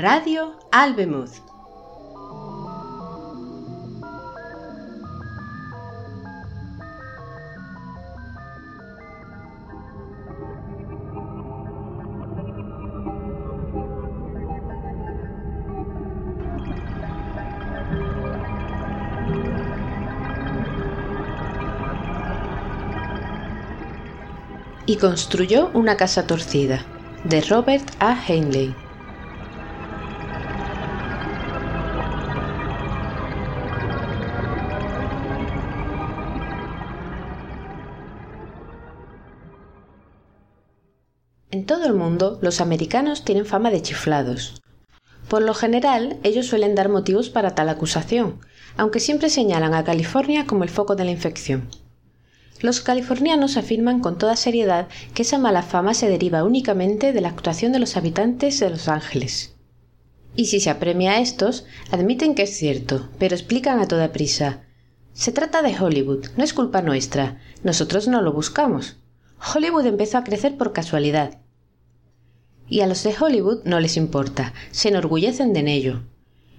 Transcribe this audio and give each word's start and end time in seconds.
Radio 0.00 0.56
Albemuth. 0.72 1.42
y 24.86 24.96
construyó 24.96 25.70
una 25.74 25.96
casa 25.96 26.26
torcida, 26.26 26.84
de 27.24 27.42
Robert 27.42 27.88
A. 28.00 28.16
Heinlein. 28.26 28.79
Los 42.40 42.60
americanos 42.60 43.24
tienen 43.24 43.46
fama 43.46 43.70
de 43.70 43.82
chiflados. 43.82 44.60
Por 45.28 45.42
lo 45.42 45.54
general, 45.54 46.18
ellos 46.22 46.46
suelen 46.46 46.74
dar 46.74 46.88
motivos 46.88 47.30
para 47.30 47.54
tal 47.54 47.68
acusación, 47.68 48.40
aunque 48.76 49.00
siempre 49.00 49.30
señalan 49.30 49.74
a 49.74 49.84
California 49.84 50.46
como 50.46 50.64
el 50.64 50.70
foco 50.70 50.96
de 50.96 51.04
la 51.04 51.10
infección. 51.10 51.68
Los 52.60 52.80
californianos 52.80 53.56
afirman 53.56 54.00
con 54.00 54.18
toda 54.18 54.36
seriedad 54.36 54.88
que 55.14 55.22
esa 55.22 55.38
mala 55.38 55.62
fama 55.62 55.94
se 55.94 56.08
deriva 56.08 56.44
únicamente 56.44 57.12
de 57.12 57.20
la 57.20 57.28
actuación 57.28 57.72
de 57.72 57.78
los 57.78 57.96
habitantes 57.96 58.60
de 58.60 58.70
Los 58.70 58.88
Ángeles. 58.88 59.54
Y 60.36 60.46
si 60.46 60.60
se 60.60 60.70
apremia 60.70 61.12
a 61.12 61.20
estos, 61.20 61.64
admiten 61.90 62.34
que 62.34 62.42
es 62.42 62.56
cierto, 62.56 63.08
pero 63.18 63.34
explican 63.34 63.80
a 63.80 63.88
toda 63.88 64.12
prisa. 64.12 64.64
Se 65.12 65.32
trata 65.32 65.62
de 65.62 65.76
Hollywood, 65.78 66.26
no 66.36 66.44
es 66.44 66.54
culpa 66.54 66.82
nuestra, 66.82 67.40
nosotros 67.64 68.08
no 68.08 68.20
lo 68.22 68.32
buscamos. 68.32 68.98
Hollywood 69.54 69.86
empezó 69.86 70.18
a 70.18 70.24
crecer 70.24 70.56
por 70.56 70.72
casualidad. 70.72 71.39
Y 72.70 72.80
a 72.80 72.86
los 72.86 73.02
de 73.02 73.14
Hollywood 73.20 73.64
no 73.64 73.78
les 73.80 73.98
importa, 73.98 74.54
se 74.70 74.88
enorgullecen 74.88 75.52
de 75.52 75.70
ello. 75.70 76.00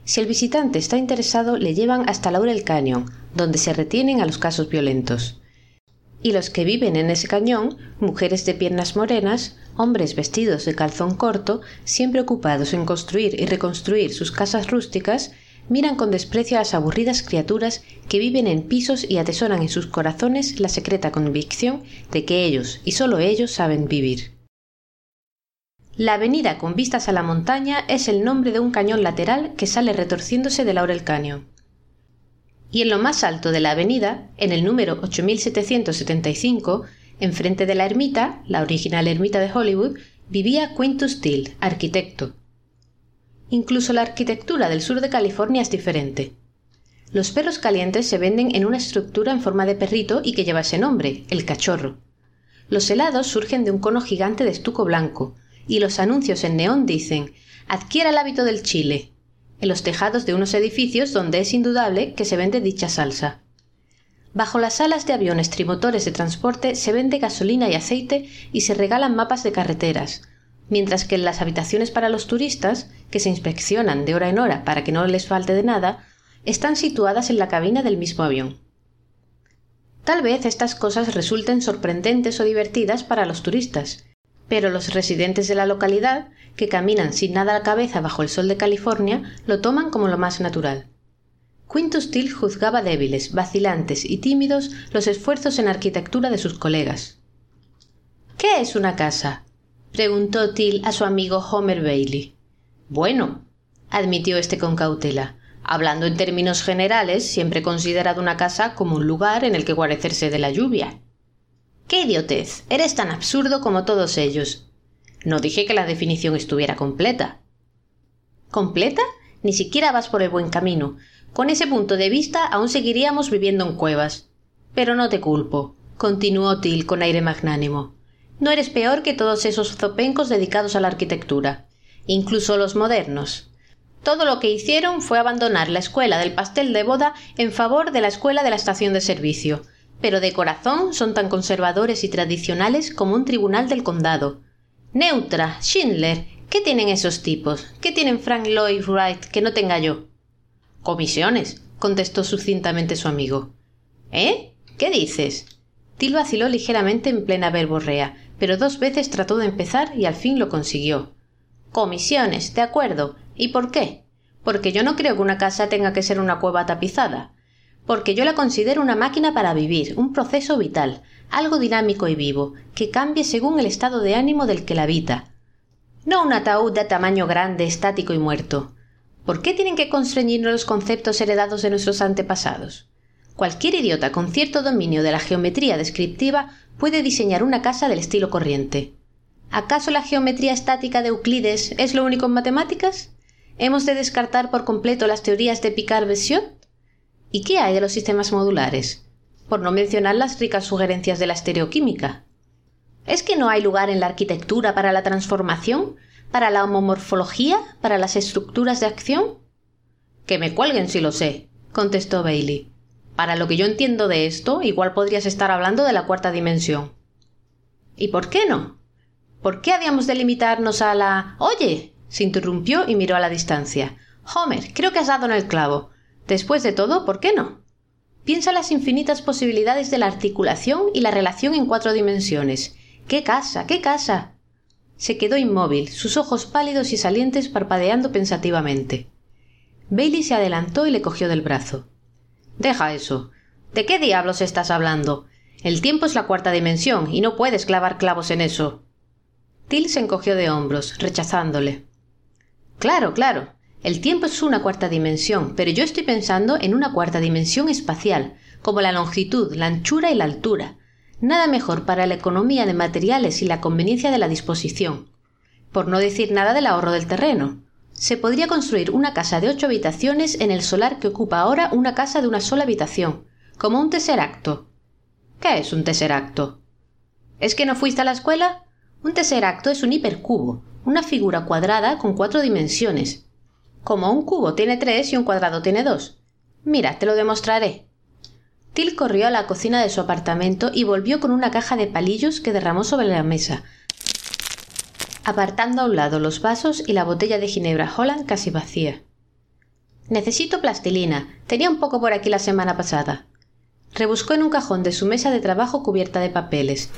Si 0.05 0.19
el 0.19 0.27
visitante 0.27 0.77
está 0.77 0.97
interesado, 0.97 1.57
le 1.57 1.73
llevan 1.73 2.07
hasta 2.07 2.29
Laurel 2.29 2.63
Canyon, 2.63 3.09
donde 3.33 3.57
se 3.57 3.73
retienen 3.73 4.21
a 4.21 4.27
los 4.27 4.37
casos 4.37 4.69
violentos 4.69 5.41
y 6.23 6.31
los 6.33 6.49
que 6.49 6.65
viven 6.65 6.95
en 6.95 7.09
ese 7.09 7.27
cañón, 7.27 7.77
mujeres 7.99 8.45
de 8.45 8.53
piernas 8.53 8.95
morenas, 8.95 9.55
hombres 9.75 10.15
vestidos 10.15 10.65
de 10.65 10.75
calzón 10.75 11.15
corto, 11.15 11.61
siempre 11.83 12.21
ocupados 12.21 12.73
en 12.73 12.85
construir 12.85 13.39
y 13.39 13.45
reconstruir 13.45 14.13
sus 14.13 14.31
casas 14.31 14.69
rústicas, 14.69 15.31
miran 15.69 15.95
con 15.95 16.11
desprecio 16.11 16.57
a 16.57 16.61
las 16.61 16.73
aburridas 16.73 17.23
criaturas 17.23 17.83
que 18.07 18.19
viven 18.19 18.47
en 18.47 18.63
pisos 18.63 19.05
y 19.07 19.17
atesoran 19.17 19.61
en 19.61 19.69
sus 19.69 19.87
corazones 19.87 20.59
la 20.59 20.69
secreta 20.69 21.11
convicción 21.11 21.83
de 22.11 22.25
que 22.25 22.45
ellos 22.45 22.81
y 22.83 22.91
sólo 22.91 23.19
ellos 23.19 23.51
saben 23.51 23.87
vivir. 23.87 24.31
La 25.95 26.13
avenida 26.15 26.57
con 26.57 26.75
vistas 26.75 27.07
a 27.09 27.11
la 27.11 27.23
montaña 27.23 27.79
es 27.87 28.07
el 28.07 28.23
nombre 28.23 28.51
de 28.51 28.59
un 28.59 28.71
cañón 28.71 29.03
lateral 29.03 29.53
que 29.55 29.67
sale 29.67 29.93
retorciéndose 29.93 30.65
de 30.65 30.73
Laurel 30.73 31.03
Canyon 31.03 31.51
y 32.71 32.81
en 32.81 32.89
lo 32.89 32.99
más 32.99 33.23
alto 33.23 33.51
de 33.51 33.59
la 33.59 33.71
avenida, 33.71 34.29
en 34.37 34.51
el 34.53 34.63
número 34.63 34.97
8775, 35.01 36.83
enfrente 37.19 37.65
de 37.65 37.75
la 37.75 37.85
ermita, 37.85 38.41
la 38.47 38.61
original 38.61 39.07
ermita 39.07 39.39
de 39.39 39.51
Hollywood, 39.51 39.97
vivía 40.29 40.73
Quintus 40.75 41.19
Till, 41.19 41.53
arquitecto. 41.59 42.33
Incluso 43.49 43.91
la 43.91 44.01
arquitectura 44.01 44.69
del 44.69 44.81
sur 44.81 45.01
de 45.01 45.09
California 45.09 45.61
es 45.61 45.69
diferente. 45.69 46.33
Los 47.11 47.31
perros 47.31 47.59
calientes 47.59 48.07
se 48.07 48.17
venden 48.17 48.55
en 48.55 48.65
una 48.65 48.77
estructura 48.77 49.33
en 49.33 49.41
forma 49.41 49.65
de 49.65 49.75
perrito 49.75 50.21
y 50.23 50.31
que 50.31 50.45
lleva 50.45 50.61
ese 50.61 50.77
nombre, 50.77 51.25
el 51.29 51.43
cachorro. 51.43 51.97
Los 52.69 52.89
helados 52.89 53.27
surgen 53.27 53.65
de 53.65 53.71
un 53.71 53.79
cono 53.79 53.99
gigante 53.99 54.45
de 54.45 54.51
estuco 54.51 54.85
blanco, 54.85 55.35
y 55.67 55.79
los 55.79 55.99
anuncios 55.99 56.43
en 56.43 56.57
neón 56.57 56.85
dicen 56.85 57.33
Adquiera 57.67 58.09
el 58.09 58.17
hábito 58.17 58.43
del 58.43 58.63
chile, 58.63 59.11
en 59.61 59.69
los 59.69 59.83
tejados 59.83 60.25
de 60.25 60.33
unos 60.33 60.53
edificios 60.53 61.13
donde 61.13 61.39
es 61.39 61.53
indudable 61.53 62.13
que 62.13 62.25
se 62.25 62.35
vende 62.35 62.59
dicha 62.59 62.89
salsa. 62.89 63.41
Bajo 64.33 64.59
las 64.59 64.81
alas 64.81 65.05
de 65.05 65.13
aviones 65.13 65.49
trimotores 65.49 66.05
de 66.05 66.11
transporte 66.11 66.75
se 66.75 66.93
vende 66.93 67.19
gasolina 67.19 67.69
y 67.69 67.75
aceite 67.75 68.29
y 68.51 68.61
se 68.61 68.73
regalan 68.73 69.15
mapas 69.15 69.43
de 69.43 69.51
carreteras, 69.51 70.23
mientras 70.69 71.05
que 71.05 71.15
en 71.15 71.25
las 71.25 71.41
habitaciones 71.41 71.91
para 71.91 72.09
los 72.09 72.27
turistas, 72.27 72.89
que 73.09 73.19
se 73.19 73.29
inspeccionan 73.29 74.05
de 74.05 74.15
hora 74.15 74.29
en 74.29 74.39
hora 74.39 74.63
para 74.63 74.83
que 74.83 74.93
no 74.93 75.05
les 75.05 75.27
falte 75.27 75.53
de 75.53 75.63
nada, 75.63 76.07
están 76.45 76.75
situadas 76.75 77.29
en 77.29 77.37
la 77.37 77.49
cabina 77.49 77.83
del 77.83 77.97
mismo 77.97 78.23
avión. 78.23 78.57
Tal 80.05 80.23
vez 80.23 80.45
estas 80.45 80.75
cosas 80.75 81.13
resulten 81.13 81.61
sorprendentes 81.61 82.39
o 82.39 82.43
divertidas 82.43 83.03
para 83.03 83.25
los 83.25 83.43
turistas, 83.43 84.05
pero 84.51 84.69
los 84.69 84.93
residentes 84.93 85.47
de 85.47 85.55
la 85.55 85.65
localidad, 85.65 86.27
que 86.57 86.67
caminan 86.67 87.13
sin 87.13 87.31
nada 87.31 87.55
a 87.55 87.59
la 87.59 87.63
cabeza 87.63 88.01
bajo 88.01 88.21
el 88.21 88.27
sol 88.27 88.49
de 88.49 88.57
California, 88.57 89.23
lo 89.47 89.61
toman 89.61 89.91
como 89.91 90.09
lo 90.09 90.17
más 90.17 90.41
natural. 90.41 90.87
Quintus 91.71 92.11
Till 92.11 92.33
juzgaba 92.33 92.81
débiles, 92.81 93.31
vacilantes 93.31 94.03
y 94.03 94.17
tímidos 94.17 94.71
los 94.91 95.07
esfuerzos 95.07 95.57
en 95.57 95.69
arquitectura 95.69 96.29
de 96.29 96.37
sus 96.37 96.59
colegas. 96.59 97.21
¿Qué 98.37 98.59
es 98.59 98.75
una 98.75 98.97
casa? 98.97 99.45
preguntó 99.93 100.53
Till 100.53 100.81
a 100.83 100.91
su 100.91 101.05
amigo 101.05 101.37
Homer 101.37 101.81
Bailey. 101.81 102.35
Bueno, 102.89 103.45
admitió 103.89 104.35
éste 104.35 104.57
con 104.57 104.75
cautela. 104.75 105.37
Hablando 105.63 106.07
en 106.07 106.17
términos 106.17 106.61
generales, 106.61 107.25
siempre 107.25 107.61
he 107.61 107.63
considerado 107.63 108.21
una 108.21 108.35
casa 108.35 108.75
como 108.75 108.97
un 108.97 109.07
lugar 109.07 109.45
en 109.45 109.55
el 109.55 109.63
que 109.63 109.71
guarecerse 109.71 110.29
de 110.29 110.39
la 110.39 110.51
lluvia. 110.51 110.99
¡Qué 111.91 112.03
idiotez! 112.03 112.63
Eres 112.69 112.95
tan 112.95 113.11
absurdo 113.11 113.59
como 113.59 113.83
todos 113.83 114.17
ellos. 114.17 114.63
No 115.25 115.41
dije 115.41 115.65
que 115.65 115.73
la 115.73 115.85
definición 115.85 116.37
estuviera 116.37 116.77
completa. 116.77 117.41
¿Completa? 118.49 119.01
Ni 119.43 119.51
siquiera 119.51 119.91
vas 119.91 120.07
por 120.07 120.21
el 120.21 120.29
buen 120.29 120.47
camino. 120.47 120.95
Con 121.33 121.49
ese 121.49 121.67
punto 121.67 121.97
de 121.97 122.09
vista 122.09 122.45
aún 122.45 122.69
seguiríamos 122.69 123.29
viviendo 123.29 123.65
en 123.65 123.75
cuevas. 123.75 124.29
Pero 124.73 124.95
no 124.95 125.09
te 125.09 125.19
culpo, 125.19 125.75
continuó 125.97 126.61
Till 126.61 126.85
con 126.85 127.01
aire 127.01 127.19
magnánimo. 127.19 127.93
No 128.39 128.51
eres 128.51 128.69
peor 128.69 129.03
que 129.03 129.11
todos 129.11 129.43
esos 129.43 129.75
zopencos 129.75 130.29
dedicados 130.29 130.77
a 130.77 130.79
la 130.79 130.87
arquitectura, 130.87 131.67
incluso 132.05 132.55
los 132.55 132.73
modernos. 132.73 133.51
Todo 134.01 134.23
lo 134.23 134.39
que 134.39 134.49
hicieron 134.49 135.01
fue 135.01 135.19
abandonar 135.19 135.67
la 135.67 135.79
escuela 135.79 136.19
del 136.19 136.35
pastel 136.35 136.71
de 136.71 136.83
boda 136.83 137.15
en 137.37 137.51
favor 137.51 137.91
de 137.91 137.99
la 137.99 138.07
escuela 138.07 138.43
de 138.43 138.49
la 138.49 138.55
estación 138.55 138.93
de 138.93 139.01
servicio, 139.01 139.63
pero 140.01 140.19
de 140.19 140.33
corazón 140.33 140.93
son 140.93 141.13
tan 141.13 141.29
conservadores 141.29 142.03
y 142.03 142.09
tradicionales 142.09 142.93
como 142.93 143.15
un 143.15 143.23
tribunal 143.23 143.69
del 143.69 143.83
condado. 143.83 144.41
Neutra, 144.93 145.59
Schindler, 145.61 146.25
¿qué 146.49 146.59
tienen 146.61 146.89
esos 146.89 147.21
tipos? 147.21 147.67
¿Qué 147.79 147.91
tienen 147.91 148.19
Frank 148.19 148.47
Lloyd 148.47 148.83
Wright 148.87 149.25
que 149.25 149.41
no 149.41 149.53
tenga 149.53 149.77
yo? 149.79 150.07
Comisiones, 150.81 151.61
contestó 151.77 152.23
sucintamente 152.23 152.95
su 152.95 153.07
amigo. 153.07 153.53
¿Eh? 154.11 154.53
¿Qué 154.77 154.89
dices? 154.89 155.45
Til 155.97 156.13
vaciló 156.13 156.49
ligeramente 156.49 157.11
en 157.11 157.25
plena 157.25 157.51
verborrea, 157.51 158.17
pero 158.39 158.57
dos 158.57 158.79
veces 158.79 159.11
trató 159.11 159.37
de 159.37 159.45
empezar 159.45 159.95
y 159.95 160.05
al 160.05 160.15
fin 160.15 160.39
lo 160.39 160.49
consiguió. 160.49 161.13
Comisiones, 161.71 162.55
de 162.55 162.61
acuerdo. 162.61 163.15
¿Y 163.35 163.49
por 163.49 163.71
qué? 163.71 164.03
Porque 164.43 164.71
yo 164.71 164.81
no 164.81 164.95
creo 164.95 165.15
que 165.15 165.21
una 165.21 165.37
casa 165.37 165.69
tenga 165.69 165.93
que 165.93 166.01
ser 166.01 166.19
una 166.19 166.39
cueva 166.39 166.65
tapizada 166.65 167.33
porque 167.85 168.15
yo 168.15 168.25
la 168.25 168.35
considero 168.35 168.81
una 168.81 168.95
máquina 168.95 169.33
para 169.33 169.53
vivir, 169.53 169.93
un 169.97 170.13
proceso 170.13 170.57
vital, 170.57 171.01
algo 171.29 171.57
dinámico 171.57 172.07
y 172.07 172.15
vivo, 172.15 172.53
que 172.75 172.89
cambie 172.89 173.23
según 173.23 173.59
el 173.59 173.65
estado 173.65 174.01
de 174.01 174.15
ánimo 174.15 174.45
del 174.45 174.65
que 174.65 174.75
la 174.75 174.83
habita. 174.83 175.33
No 176.05 176.23
un 176.23 176.33
ataúd 176.33 176.73
de 176.73 176.85
tamaño 176.85 177.27
grande, 177.27 177.65
estático 177.65 178.13
y 178.13 178.19
muerto. 178.19 178.73
¿Por 179.25 179.41
qué 179.41 179.53
tienen 179.53 179.75
que 179.75 179.89
constreñirnos 179.89 180.51
los 180.51 180.65
conceptos 180.65 181.21
heredados 181.21 181.61
de 181.61 181.69
nuestros 181.69 182.01
antepasados? 182.01 182.89
Cualquier 183.35 183.75
idiota 183.75 184.11
con 184.11 184.31
cierto 184.31 184.61
dominio 184.61 185.03
de 185.03 185.11
la 185.11 185.19
geometría 185.19 185.77
descriptiva 185.77 186.49
puede 186.77 187.03
diseñar 187.03 187.43
una 187.43 187.61
casa 187.61 187.87
del 187.87 187.99
estilo 187.99 188.29
corriente. 188.29 188.93
¿Acaso 189.51 189.91
la 189.91 190.01
geometría 190.01 190.53
estática 190.53 191.01
de 191.01 191.09
Euclides 191.09 191.75
es 191.77 191.93
lo 191.93 192.03
único 192.03 192.25
en 192.25 192.31
matemáticas? 192.31 193.11
¿Hemos 193.57 193.85
de 193.85 193.95
descartar 193.95 194.49
por 194.49 194.63
completo 194.63 195.07
las 195.07 195.23
teorías 195.23 195.61
de 195.61 195.71
Picard-Bessiot? 195.71 196.60
¿Y 197.31 197.43
qué 197.43 197.59
hay 197.59 197.73
de 197.73 197.81
los 197.81 197.93
sistemas 197.93 198.31
modulares? 198.31 199.05
Por 199.47 199.61
no 199.61 199.71
mencionar 199.71 200.15
las 200.15 200.39
ricas 200.39 200.65
sugerencias 200.65 201.17
de 201.17 201.27
la 201.27 201.33
estereoquímica. 201.33 202.25
¿Es 203.05 203.23
que 203.23 203.37
no 203.37 203.49
hay 203.49 203.61
lugar 203.61 203.89
en 203.89 203.99
la 203.99 204.07
arquitectura 204.07 204.75
para 204.75 204.91
la 204.91 205.03
transformación, 205.03 205.95
para 206.31 206.49
la 206.49 206.63
homomorfología, 206.63 207.57
para 207.81 207.97
las 207.97 208.15
estructuras 208.15 208.79
de 208.79 208.85
acción? 208.85 209.39
Que 210.25 210.37
me 210.37 210.53
cuelguen 210.53 210.89
si 210.89 210.99
lo 210.99 211.11
sé, 211.11 211.49
contestó 211.71 212.23
Bailey. 212.23 212.71
Para 213.15 213.35
lo 213.35 213.47
que 213.47 213.57
yo 213.57 213.65
entiendo 213.65 214.07
de 214.07 214.25
esto, 214.25 214.61
igual 214.61 214.93
podrías 214.93 215.25
estar 215.25 215.51
hablando 215.51 215.83
de 215.83 215.93
la 215.93 216.05
cuarta 216.05 216.31
dimensión. 216.31 216.91
¿Y 217.95 218.09
por 218.09 218.29
qué 218.29 218.45
no? 218.47 218.77
¿Por 219.41 219.61
qué 219.61 219.73
habíamos 219.73 220.07
de 220.07 220.15
limitarnos 220.15 220.81
a 220.81 220.95
la. 220.95 221.35
Oye, 221.39 221.93
Se 222.07 222.25
interrumpió 222.25 222.89
y 222.89 222.95
miró 222.95 223.15
a 223.15 223.21
la 223.21 223.29
distancia. 223.29 223.95
Homer, 224.35 224.73
creo 224.73 224.91
que 224.91 224.99
has 224.99 225.07
dado 225.07 225.27
en 225.27 225.31
el 225.31 225.47
clavo. 225.47 225.90
Después 226.31 226.63
de 226.63 226.71
todo, 226.71 227.03
¿por 227.03 227.19
qué 227.19 227.33
no? 227.33 227.59
Piensa 228.23 228.53
las 228.53 228.71
infinitas 228.71 229.21
posibilidades 229.21 229.91
de 229.91 229.97
la 229.97 230.05
articulación 230.05 230.83
y 230.93 231.01
la 231.01 231.11
relación 231.11 231.53
en 231.55 231.65
cuatro 231.65 231.91
dimensiones. 231.91 232.73
¡Qué 233.09 233.21
casa! 233.21 233.67
¡Qué 233.67 233.81
casa! 233.81 234.31
Se 234.95 235.17
quedó 235.17 235.35
inmóvil, 235.35 235.89
sus 235.89 236.15
ojos 236.15 236.45
pálidos 236.45 236.93
y 236.93 236.97
salientes 236.97 237.49
parpadeando 237.49 238.13
pensativamente. 238.13 239.09
Bailey 239.89 240.23
se 240.23 240.33
adelantó 240.33 240.87
y 240.87 240.91
le 240.91 241.01
cogió 241.01 241.27
del 241.27 241.41
brazo. 241.41 241.89
Deja 242.57 242.93
eso. 242.93 243.31
¿De 243.73 243.85
qué 243.85 243.99
diablos 243.99 244.39
estás 244.39 244.71
hablando? 244.71 245.25
El 245.63 245.81
tiempo 245.81 246.05
es 246.05 246.15
la 246.15 246.27
cuarta 246.27 246.53
dimensión 246.53 247.13
y 247.13 247.19
no 247.19 247.35
puedes 247.35 247.65
clavar 247.65 247.97
clavos 247.97 248.31
en 248.31 248.39
eso. 248.39 248.83
Till 249.67 249.89
se 249.89 249.99
encogió 249.99 250.37
de 250.37 250.49
hombros, 250.49 250.97
rechazándole. 250.97 251.87
Claro, 252.79 253.13
claro. 253.13 253.49
El 253.83 253.99
tiempo 253.99 254.27
es 254.27 254.43
una 254.43 254.61
cuarta 254.61 254.89
dimensión, 254.89 255.55
pero 255.55 255.71
yo 255.71 255.83
estoy 255.83 256.03
pensando 256.03 256.55
en 256.61 256.75
una 256.75 256.93
cuarta 256.93 257.19
dimensión 257.19 257.67
espacial, 257.67 258.35
como 258.61 258.79
la 258.79 258.91
longitud, 258.91 259.55
la 259.55 259.65
anchura 259.65 260.11
y 260.11 260.15
la 260.15 260.25
altura. 260.25 260.77
Nada 261.19 261.47
mejor 261.47 261.85
para 261.85 262.05
la 262.05 262.13
economía 262.13 262.67
de 262.67 262.75
materiales 262.75 263.41
y 263.41 263.45
la 263.45 263.59
conveniencia 263.59 264.11
de 264.11 264.19
la 264.19 264.27
disposición. 264.27 265.09
Por 265.71 265.87
no 265.87 265.97
decir 265.97 266.31
nada 266.31 266.53
del 266.53 266.67
ahorro 266.67 266.91
del 266.91 267.07
terreno. 267.07 267.63
Se 267.91 268.17
podría 268.17 268.47
construir 268.47 268.91
una 268.91 269.15
casa 269.15 269.39
de 269.39 269.49
ocho 269.49 269.65
habitaciones 269.65 270.39
en 270.39 270.51
el 270.51 270.61
solar 270.61 270.99
que 270.99 271.07
ocupa 271.07 271.39
ahora 271.39 271.69
una 271.71 271.95
casa 271.95 272.21
de 272.21 272.27
una 272.27 272.41
sola 272.41 272.63
habitación, 272.63 273.25
como 273.57 273.79
un 273.79 273.89
tesseracto. 273.89 274.69
¿Qué 275.39 275.57
es 275.57 275.73
un 275.73 275.83
tesseracto? 275.83 276.61
¿Es 277.39 277.55
que 277.55 277.65
no 277.65 277.75
fuiste 277.75 278.01
a 278.01 278.05
la 278.05 278.11
escuela? 278.11 278.63
Un 279.03 279.15
tesseracto 279.15 279.71
es 279.71 279.81
un 279.81 279.91
hipercubo, 279.91 280.63
una 280.85 281.01
figura 281.01 281.45
cuadrada 281.45 281.97
con 281.97 282.15
cuatro 282.15 282.41
dimensiones, 282.41 283.25
como 283.83 284.11
un 284.11 284.25
cubo 284.25 284.53
tiene 284.53 284.77
tres 284.77 285.11
y 285.11 285.17
un 285.17 285.23
cuadrado 285.23 285.61
tiene 285.61 285.83
dos. 285.83 286.21
Mira, 286.63 286.99
te 286.99 287.05
lo 287.05 287.15
demostraré. 287.15 287.87
Till 288.73 288.95
corrió 288.95 289.27
a 289.27 289.31
la 289.31 289.47
cocina 289.47 289.81
de 289.81 289.89
su 289.89 290.01
apartamento 290.01 290.71
y 290.73 290.83
volvió 290.83 291.19
con 291.19 291.31
una 291.31 291.51
caja 291.51 291.75
de 291.75 291.87
palillos 291.87 292.39
que 292.39 292.53
derramó 292.53 292.83
sobre 292.83 293.07
la 293.07 293.23
mesa, 293.23 293.63
apartando 295.23 295.81
a 295.81 295.85
un 295.85 295.95
lado 295.95 296.19
los 296.19 296.41
vasos 296.41 296.83
y 296.87 296.93
la 296.93 297.03
botella 297.03 297.37
de 297.37 297.47
ginebra 297.47 297.91
Holland 297.95 298.25
casi 298.25 298.49
vacía. 298.49 299.01
Necesito 300.09 300.61
plastilina. 300.61 301.27
Tenía 301.47 301.69
un 301.69 301.79
poco 301.79 301.99
por 301.99 302.13
aquí 302.13 302.29
la 302.29 302.39
semana 302.39 302.75
pasada. 302.75 303.27
Rebuscó 303.93 304.33
en 304.33 304.43
un 304.43 304.49
cajón 304.49 304.83
de 304.83 304.91
su 304.91 305.05
mesa 305.05 305.31
de 305.31 305.39
trabajo 305.39 305.83
cubierta 305.83 306.19
de 306.19 306.29
papeles, 306.29 306.89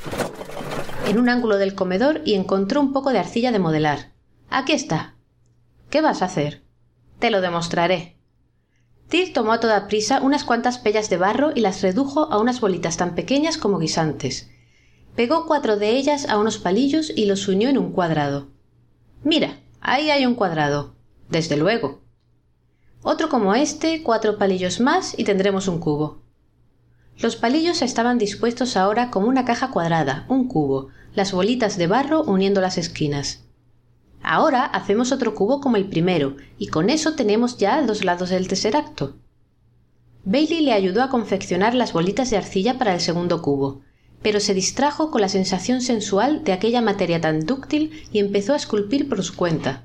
en 1.07 1.17
un 1.19 1.29
ángulo 1.29 1.57
del 1.57 1.75
comedor 1.75 2.21
y 2.23 2.33
encontró 2.33 2.81
un 2.81 2.93
poco 2.93 3.11
de 3.11 3.19
arcilla 3.19 3.51
de 3.51 3.59
modelar. 3.59 4.11
Aquí 4.49 4.73
está. 4.73 5.15
¿Qué 5.89 6.01
vas 6.01 6.21
a 6.21 6.25
hacer? 6.25 6.63
Te 7.23 7.31
lo 7.31 7.39
demostraré. 7.39 8.17
Till 9.07 9.31
tomó 9.31 9.53
a 9.53 9.61
toda 9.61 9.87
prisa 9.87 10.19
unas 10.21 10.43
cuantas 10.43 10.77
pellas 10.77 11.09
de 11.09 11.15
barro 11.15 11.53
y 11.55 11.61
las 11.61 11.81
redujo 11.81 12.29
a 12.29 12.37
unas 12.37 12.59
bolitas 12.59 12.97
tan 12.97 13.15
pequeñas 13.15 13.57
como 13.57 13.79
guisantes. 13.79 14.49
Pegó 15.15 15.47
cuatro 15.47 15.77
de 15.77 15.91
ellas 15.91 16.27
a 16.27 16.37
unos 16.37 16.57
palillos 16.57 17.13
y 17.15 17.25
los 17.25 17.47
unió 17.47 17.69
en 17.69 17.77
un 17.77 17.93
cuadrado. 17.93 18.49
Mira, 19.23 19.61
ahí 19.79 20.09
hay 20.09 20.25
un 20.25 20.35
cuadrado. 20.35 20.95
Desde 21.29 21.55
luego. 21.55 22.01
Otro 23.03 23.29
como 23.29 23.55
este, 23.55 24.03
cuatro 24.03 24.37
palillos 24.37 24.81
más 24.81 25.17
y 25.17 25.23
tendremos 25.23 25.69
un 25.69 25.79
cubo. 25.79 26.23
Los 27.19 27.37
palillos 27.37 27.81
estaban 27.81 28.17
dispuestos 28.17 28.75
ahora 28.75 29.11
como 29.11 29.29
una 29.29 29.45
caja 29.45 29.71
cuadrada, 29.71 30.25
un 30.27 30.49
cubo, 30.49 30.89
las 31.15 31.31
bolitas 31.31 31.77
de 31.77 31.87
barro 31.87 32.21
uniendo 32.23 32.59
las 32.59 32.77
esquinas. 32.77 33.45
Ahora 34.23 34.63
hacemos 34.63 35.11
otro 35.11 35.35
cubo 35.35 35.59
como 35.59 35.75
el 35.75 35.89
primero, 35.89 36.37
y 36.57 36.67
con 36.67 36.89
eso 36.89 37.13
tenemos 37.13 37.57
ya 37.57 37.81
dos 37.83 38.05
lados 38.05 38.29
del 38.29 38.47
tercer 38.47 38.77
acto. 38.77 39.17
Bailey 40.23 40.61
le 40.61 40.71
ayudó 40.71 41.03
a 41.03 41.09
confeccionar 41.09 41.75
las 41.75 41.91
bolitas 41.91 42.29
de 42.29 42.37
arcilla 42.37 42.77
para 42.77 42.93
el 42.93 43.01
segundo 43.01 43.41
cubo, 43.41 43.81
pero 44.21 44.39
se 44.39 44.53
distrajo 44.53 45.11
con 45.11 45.19
la 45.19 45.27
sensación 45.27 45.81
sensual 45.81 46.45
de 46.45 46.53
aquella 46.53 46.81
materia 46.81 47.19
tan 47.19 47.45
dúctil 47.45 48.07
y 48.13 48.19
empezó 48.19 48.53
a 48.53 48.55
esculpir 48.55 49.09
por 49.09 49.21
su 49.21 49.35
cuenta. 49.35 49.83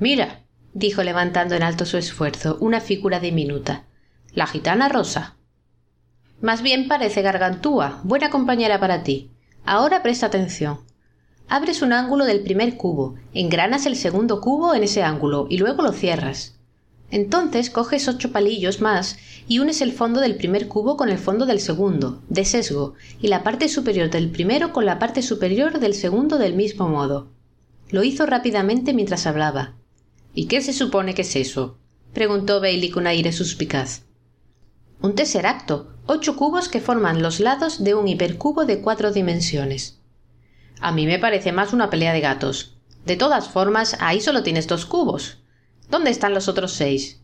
Mira, 0.00 0.42
dijo 0.74 1.04
levantando 1.04 1.54
en 1.54 1.62
alto 1.62 1.86
su 1.86 1.96
esfuerzo 1.96 2.58
una 2.60 2.80
figura 2.80 3.20
diminuta. 3.20 3.84
La 4.32 4.48
gitana 4.48 4.88
rosa. 4.88 5.36
Más 6.40 6.62
bien 6.62 6.88
parece 6.88 7.22
gargantúa, 7.22 8.00
buena 8.02 8.30
compañera 8.30 8.80
para 8.80 9.04
ti. 9.04 9.30
Ahora 9.64 10.02
presta 10.02 10.26
atención. 10.26 10.80
Abres 11.50 11.80
un 11.80 11.94
ángulo 11.94 12.26
del 12.26 12.40
primer 12.40 12.76
cubo, 12.76 13.14
engranas 13.32 13.86
el 13.86 13.96
segundo 13.96 14.42
cubo 14.42 14.74
en 14.74 14.82
ese 14.82 15.02
ángulo 15.02 15.46
y 15.48 15.56
luego 15.56 15.82
lo 15.82 15.92
cierras. 15.92 16.58
Entonces 17.10 17.70
coges 17.70 18.06
ocho 18.06 18.32
palillos 18.32 18.82
más 18.82 19.16
y 19.48 19.60
unes 19.60 19.80
el 19.80 19.92
fondo 19.92 20.20
del 20.20 20.36
primer 20.36 20.68
cubo 20.68 20.98
con 20.98 21.08
el 21.08 21.16
fondo 21.16 21.46
del 21.46 21.60
segundo, 21.60 22.20
de 22.28 22.44
sesgo, 22.44 22.94
y 23.22 23.28
la 23.28 23.42
parte 23.42 23.70
superior 23.70 24.10
del 24.10 24.30
primero 24.30 24.74
con 24.74 24.84
la 24.84 24.98
parte 24.98 25.22
superior 25.22 25.80
del 25.80 25.94
segundo 25.94 26.36
del 26.36 26.54
mismo 26.54 26.86
modo. 26.86 27.28
Lo 27.88 28.04
hizo 28.04 28.26
rápidamente 28.26 28.92
mientras 28.92 29.26
hablaba. 29.26 29.74
¿Y 30.34 30.48
qué 30.48 30.60
se 30.60 30.74
supone 30.74 31.14
que 31.14 31.22
es 31.22 31.34
eso? 31.34 31.78
preguntó 32.12 32.60
Bailey 32.60 32.90
con 32.90 33.06
aire 33.06 33.32
suspicaz. 33.32 34.02
Un 35.00 35.14
tesseracto, 35.14 35.94
ocho 36.04 36.36
cubos 36.36 36.68
que 36.68 36.80
forman 36.80 37.22
los 37.22 37.40
lados 37.40 37.82
de 37.82 37.94
un 37.94 38.06
hipercubo 38.06 38.66
de 38.66 38.82
cuatro 38.82 39.12
dimensiones. 39.12 39.97
A 40.80 40.92
mí 40.92 41.06
me 41.06 41.18
parece 41.18 41.52
más 41.52 41.72
una 41.72 41.90
pelea 41.90 42.12
de 42.12 42.20
gatos. 42.20 42.76
De 43.04 43.16
todas 43.16 43.48
formas, 43.48 43.96
ahí 44.00 44.20
solo 44.20 44.42
tienes 44.42 44.66
dos 44.66 44.86
cubos. 44.86 45.38
¿Dónde 45.90 46.10
están 46.10 46.34
los 46.34 46.48
otros 46.48 46.72
seis? 46.72 47.20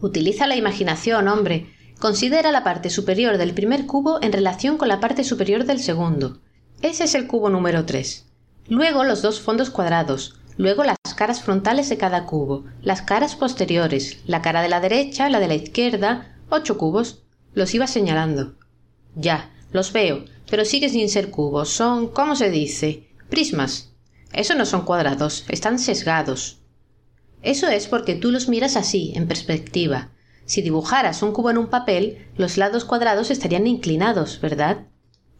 Utiliza 0.00 0.46
la 0.46 0.56
imaginación, 0.56 1.28
hombre. 1.28 1.74
Considera 1.98 2.52
la 2.52 2.62
parte 2.62 2.90
superior 2.90 3.36
del 3.36 3.54
primer 3.54 3.86
cubo 3.86 4.22
en 4.22 4.32
relación 4.32 4.78
con 4.78 4.88
la 4.88 5.00
parte 5.00 5.24
superior 5.24 5.64
del 5.64 5.80
segundo. 5.80 6.40
Ese 6.80 7.04
es 7.04 7.14
el 7.16 7.26
cubo 7.26 7.50
número 7.50 7.84
tres. 7.84 8.26
Luego 8.68 9.02
los 9.02 9.22
dos 9.22 9.40
fondos 9.40 9.70
cuadrados, 9.70 10.36
luego 10.56 10.84
las 10.84 10.96
caras 11.16 11.42
frontales 11.42 11.88
de 11.88 11.96
cada 11.98 12.24
cubo, 12.24 12.66
las 12.82 13.02
caras 13.02 13.34
posteriores, 13.34 14.18
la 14.26 14.42
cara 14.42 14.62
de 14.62 14.68
la 14.68 14.80
derecha, 14.80 15.28
la 15.28 15.40
de 15.40 15.48
la 15.48 15.54
izquierda, 15.54 16.36
ocho 16.50 16.78
cubos. 16.78 17.24
Los 17.54 17.74
iba 17.74 17.88
señalando. 17.88 18.54
Ya, 19.16 19.50
los 19.72 19.92
veo, 19.92 20.24
pero 20.50 20.64
sigue 20.64 20.88
sin 20.88 21.08
ser 21.08 21.30
cubos. 21.30 21.68
Son, 21.68 22.08
¿cómo 22.08 22.36
se 22.36 22.50
dice? 22.50 23.08
Prismas. 23.28 23.92
Eso 24.32 24.54
no 24.54 24.66
son 24.66 24.82
cuadrados, 24.82 25.44
están 25.48 25.78
sesgados. 25.78 26.60
Eso 27.42 27.68
es 27.68 27.86
porque 27.86 28.14
tú 28.14 28.30
los 28.30 28.48
miras 28.48 28.76
así, 28.76 29.12
en 29.14 29.26
perspectiva. 29.26 30.10
Si 30.44 30.62
dibujaras 30.62 31.22
un 31.22 31.32
cubo 31.32 31.50
en 31.50 31.58
un 31.58 31.68
papel, 31.68 32.26
los 32.36 32.56
lados 32.56 32.84
cuadrados 32.84 33.30
estarían 33.30 33.66
inclinados, 33.66 34.40
¿verdad? 34.40 34.86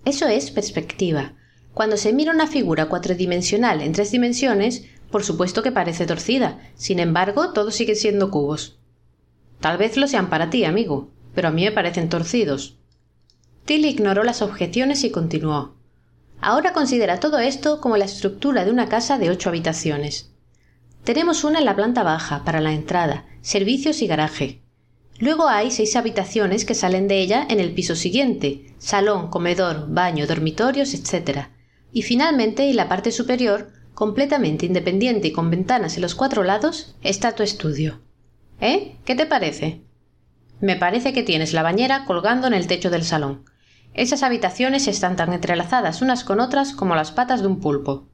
Eso 0.04 0.26
es 0.26 0.50
perspectiva. 0.50 1.34
Cuando 1.74 1.96
se 1.96 2.12
mira 2.12 2.32
una 2.32 2.46
figura 2.46 2.86
cuatridimensional 2.86 3.82
en 3.82 3.92
tres 3.92 4.10
dimensiones, 4.10 4.84
por 5.10 5.24
supuesto 5.24 5.62
que 5.62 5.72
parece 5.72 6.06
torcida. 6.06 6.60
Sin 6.74 6.98
embargo, 6.98 7.52
todos 7.52 7.74
siguen 7.74 7.96
siendo 7.96 8.30
cubos. 8.30 8.78
Tal 9.60 9.78
vez 9.78 9.96
lo 9.96 10.06
sean 10.06 10.30
para 10.30 10.50
ti, 10.50 10.64
amigo, 10.64 11.10
pero 11.34 11.48
a 11.48 11.50
mí 11.50 11.64
me 11.64 11.72
parecen 11.72 12.08
torcidos. 12.08 12.77
Till 13.68 13.84
ignoró 13.84 14.24
las 14.24 14.40
objeciones 14.40 15.04
y 15.04 15.10
continuó. 15.10 15.74
Ahora 16.40 16.72
considera 16.72 17.20
todo 17.20 17.38
esto 17.38 17.82
como 17.82 17.98
la 17.98 18.06
estructura 18.06 18.64
de 18.64 18.70
una 18.70 18.88
casa 18.88 19.18
de 19.18 19.28
ocho 19.28 19.50
habitaciones. 19.50 20.30
Tenemos 21.04 21.44
una 21.44 21.58
en 21.58 21.66
la 21.66 21.76
planta 21.76 22.02
baja, 22.02 22.46
para 22.46 22.62
la 22.62 22.72
entrada, 22.72 23.26
servicios 23.42 24.00
y 24.00 24.06
garaje. 24.06 24.62
Luego 25.18 25.48
hay 25.48 25.70
seis 25.70 25.96
habitaciones 25.96 26.64
que 26.64 26.74
salen 26.74 27.08
de 27.08 27.20
ella 27.20 27.46
en 27.46 27.60
el 27.60 27.74
piso 27.74 27.94
siguiente, 27.94 28.74
salón, 28.78 29.28
comedor, 29.28 29.84
baño, 29.90 30.26
dormitorios, 30.26 30.94
etc. 30.94 31.48
Y 31.92 32.00
finalmente, 32.00 32.70
en 32.70 32.76
la 32.76 32.88
parte 32.88 33.12
superior, 33.12 33.70
completamente 33.92 34.64
independiente 34.64 35.28
y 35.28 35.32
con 35.32 35.50
ventanas 35.50 35.96
en 35.96 36.00
los 36.00 36.14
cuatro 36.14 36.42
lados, 36.42 36.96
está 37.02 37.34
tu 37.34 37.42
estudio. 37.42 38.00
¿Eh? 38.62 38.96
¿Qué 39.04 39.14
te 39.14 39.26
parece? 39.26 39.82
Me 40.58 40.76
parece 40.76 41.12
que 41.12 41.22
tienes 41.22 41.52
la 41.52 41.62
bañera 41.62 42.06
colgando 42.06 42.46
en 42.46 42.54
el 42.54 42.66
techo 42.66 42.88
del 42.88 43.04
salón. 43.04 43.44
Esas 43.94 44.22
habitaciones 44.22 44.86
están 44.86 45.16
tan 45.16 45.32
entrelazadas 45.32 46.02
unas 46.02 46.24
con 46.24 46.40
otras 46.40 46.72
como 46.72 46.94
las 46.94 47.10
patas 47.10 47.40
de 47.40 47.48
un 47.48 47.60
pulpo. 47.60 48.08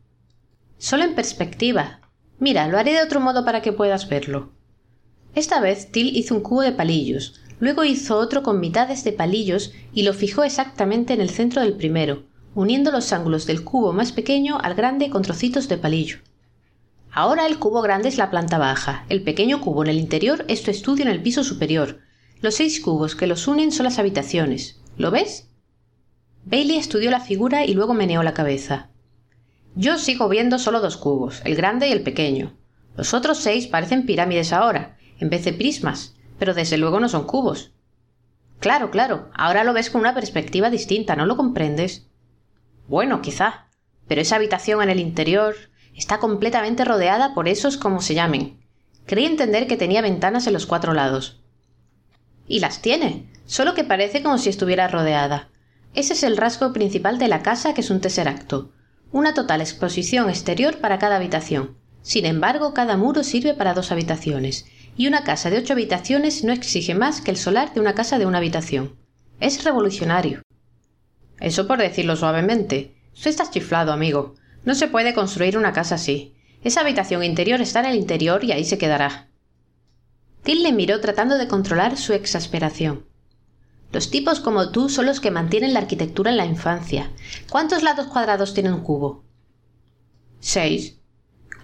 Solo 0.78 1.04
en 1.04 1.14
perspectiva. 1.14 2.00
Mira, 2.38 2.68
lo 2.68 2.78
haré 2.78 2.92
de 2.92 3.02
otro 3.02 3.20
modo 3.20 3.44
para 3.44 3.62
que 3.62 3.72
puedas 3.72 4.08
verlo. 4.08 4.52
Esta 5.34 5.60
vez 5.60 5.90
Till 5.90 6.16
hizo 6.16 6.34
un 6.34 6.42
cubo 6.42 6.62
de 6.62 6.72
palillos, 6.72 7.40
luego 7.58 7.84
hizo 7.84 8.16
otro 8.18 8.42
con 8.42 8.60
mitades 8.60 9.04
de 9.04 9.12
palillos 9.12 9.72
y 9.92 10.02
lo 10.02 10.14
fijó 10.14 10.44
exactamente 10.44 11.12
en 11.12 11.20
el 11.20 11.30
centro 11.30 11.60
del 11.60 11.74
primero, 11.74 12.24
uniendo 12.54 12.92
los 12.92 13.12
ángulos 13.12 13.46
del 13.46 13.64
cubo 13.64 13.92
más 13.92 14.12
pequeño 14.12 14.58
al 14.60 14.74
grande 14.74 15.10
con 15.10 15.22
trocitos 15.22 15.68
de 15.68 15.78
palillo. 15.78 16.18
Ahora 17.10 17.46
el 17.46 17.58
cubo 17.58 17.82
grande 17.82 18.08
es 18.08 18.18
la 18.18 18.30
planta 18.30 18.58
baja, 18.58 19.04
el 19.08 19.22
pequeño 19.22 19.60
cubo 19.60 19.84
en 19.84 19.90
el 19.90 19.98
interior 19.98 20.44
es 20.48 20.62
tu 20.62 20.70
estudio 20.70 21.04
en 21.04 21.10
el 21.10 21.22
piso 21.22 21.44
superior. 21.44 22.00
Los 22.40 22.56
seis 22.56 22.80
cubos 22.80 23.14
que 23.14 23.26
los 23.26 23.46
unen 23.48 23.72
son 23.72 23.84
las 23.84 23.98
habitaciones. 23.98 24.80
¿Lo 24.96 25.10
ves? 25.10 25.48
Bailey 26.46 26.76
estudió 26.76 27.10
la 27.10 27.20
figura 27.20 27.64
y 27.64 27.72
luego 27.72 27.94
meneó 27.94 28.22
la 28.22 28.34
cabeza. 28.34 28.90
Yo 29.74 29.98
sigo 29.98 30.28
viendo 30.28 30.58
solo 30.58 30.80
dos 30.80 30.96
cubos, 30.96 31.40
el 31.44 31.56
grande 31.56 31.88
y 31.88 31.92
el 31.92 32.02
pequeño. 32.02 32.54
Los 32.96 33.14
otros 33.14 33.38
seis 33.38 33.66
parecen 33.66 34.04
pirámides 34.04 34.52
ahora, 34.52 34.96
en 35.18 35.30
vez 35.30 35.44
de 35.44 35.52
prismas, 35.52 36.16
pero 36.38 36.54
desde 36.54 36.76
luego 36.76 37.00
no 37.00 37.08
son 37.08 37.24
cubos. 37.26 37.72
Claro, 38.60 38.90
claro, 38.90 39.30
ahora 39.34 39.64
lo 39.64 39.72
ves 39.72 39.90
con 39.90 40.02
una 40.02 40.14
perspectiva 40.14 40.70
distinta, 40.70 41.16
¿no 41.16 41.26
lo 41.26 41.36
comprendes? 41.36 42.06
Bueno, 42.88 43.22
quizá, 43.22 43.68
pero 44.06 44.20
esa 44.20 44.36
habitación 44.36 44.82
en 44.82 44.90
el 44.90 45.00
interior 45.00 45.56
está 45.96 46.18
completamente 46.18 46.84
rodeada 46.84 47.34
por 47.34 47.48
esos 47.48 47.76
como 47.78 48.00
se 48.02 48.14
llamen. 48.14 48.60
Creí 49.06 49.24
entender 49.24 49.66
que 49.66 49.76
tenía 49.76 50.02
ventanas 50.02 50.46
en 50.46 50.52
los 50.52 50.66
cuatro 50.66 50.92
lados. 50.92 51.40
Y 52.46 52.60
las 52.60 52.82
tiene, 52.82 53.30
solo 53.46 53.74
que 53.74 53.84
parece 53.84 54.22
como 54.22 54.38
si 54.38 54.50
estuviera 54.50 54.88
rodeada. 54.88 55.48
Ese 55.94 56.14
es 56.14 56.24
el 56.24 56.36
rasgo 56.36 56.72
principal 56.72 57.18
de 57.18 57.28
la 57.28 57.42
casa 57.42 57.72
que 57.72 57.80
es 57.80 57.90
un 57.90 58.00
tesseracto. 58.00 58.72
Una 59.12 59.32
total 59.32 59.60
exposición 59.60 60.28
exterior 60.28 60.78
para 60.78 60.98
cada 60.98 61.16
habitación. 61.16 61.76
Sin 62.02 62.26
embargo, 62.26 62.74
cada 62.74 62.96
muro 62.96 63.22
sirve 63.22 63.54
para 63.54 63.74
dos 63.74 63.92
habitaciones, 63.92 64.66
y 64.96 65.06
una 65.06 65.22
casa 65.22 65.50
de 65.50 65.58
ocho 65.58 65.72
habitaciones 65.72 66.42
no 66.42 66.52
exige 66.52 66.94
más 66.94 67.20
que 67.20 67.30
el 67.30 67.36
solar 67.36 67.72
de 67.74 67.80
una 67.80 67.94
casa 67.94 68.18
de 68.18 68.26
una 68.26 68.38
habitación. 68.38 68.96
Es 69.38 69.62
revolucionario. 69.62 70.42
Eso 71.40 71.66
por 71.66 71.78
decirlo 71.78 72.16
suavemente. 72.16 72.94
Tú 73.20 73.28
estás 73.28 73.50
chiflado, 73.50 73.92
amigo. 73.92 74.34
No 74.64 74.74
se 74.74 74.88
puede 74.88 75.14
construir 75.14 75.56
una 75.56 75.72
casa 75.72 75.94
así. 75.94 76.34
Esa 76.64 76.80
habitación 76.80 77.22
interior 77.22 77.60
está 77.60 77.80
en 77.80 77.86
el 77.86 77.96
interior 77.96 78.42
y 78.42 78.52
ahí 78.52 78.64
se 78.64 78.78
quedará. 78.78 79.28
Till 80.42 80.62
le 80.62 80.72
miró 80.72 81.00
tratando 81.00 81.38
de 81.38 81.46
controlar 81.48 81.96
su 81.96 82.12
exasperación. 82.12 83.04
Los 83.94 84.10
tipos 84.10 84.40
como 84.40 84.70
tú 84.70 84.88
son 84.88 85.06
los 85.06 85.20
que 85.20 85.30
mantienen 85.30 85.72
la 85.72 85.78
arquitectura 85.78 86.32
en 86.32 86.36
la 86.36 86.46
infancia. 86.46 87.12
¿Cuántos 87.48 87.84
lados 87.84 88.08
cuadrados 88.08 88.52
tiene 88.52 88.72
un 88.72 88.80
cubo? 88.80 89.22
Seis. 90.40 90.98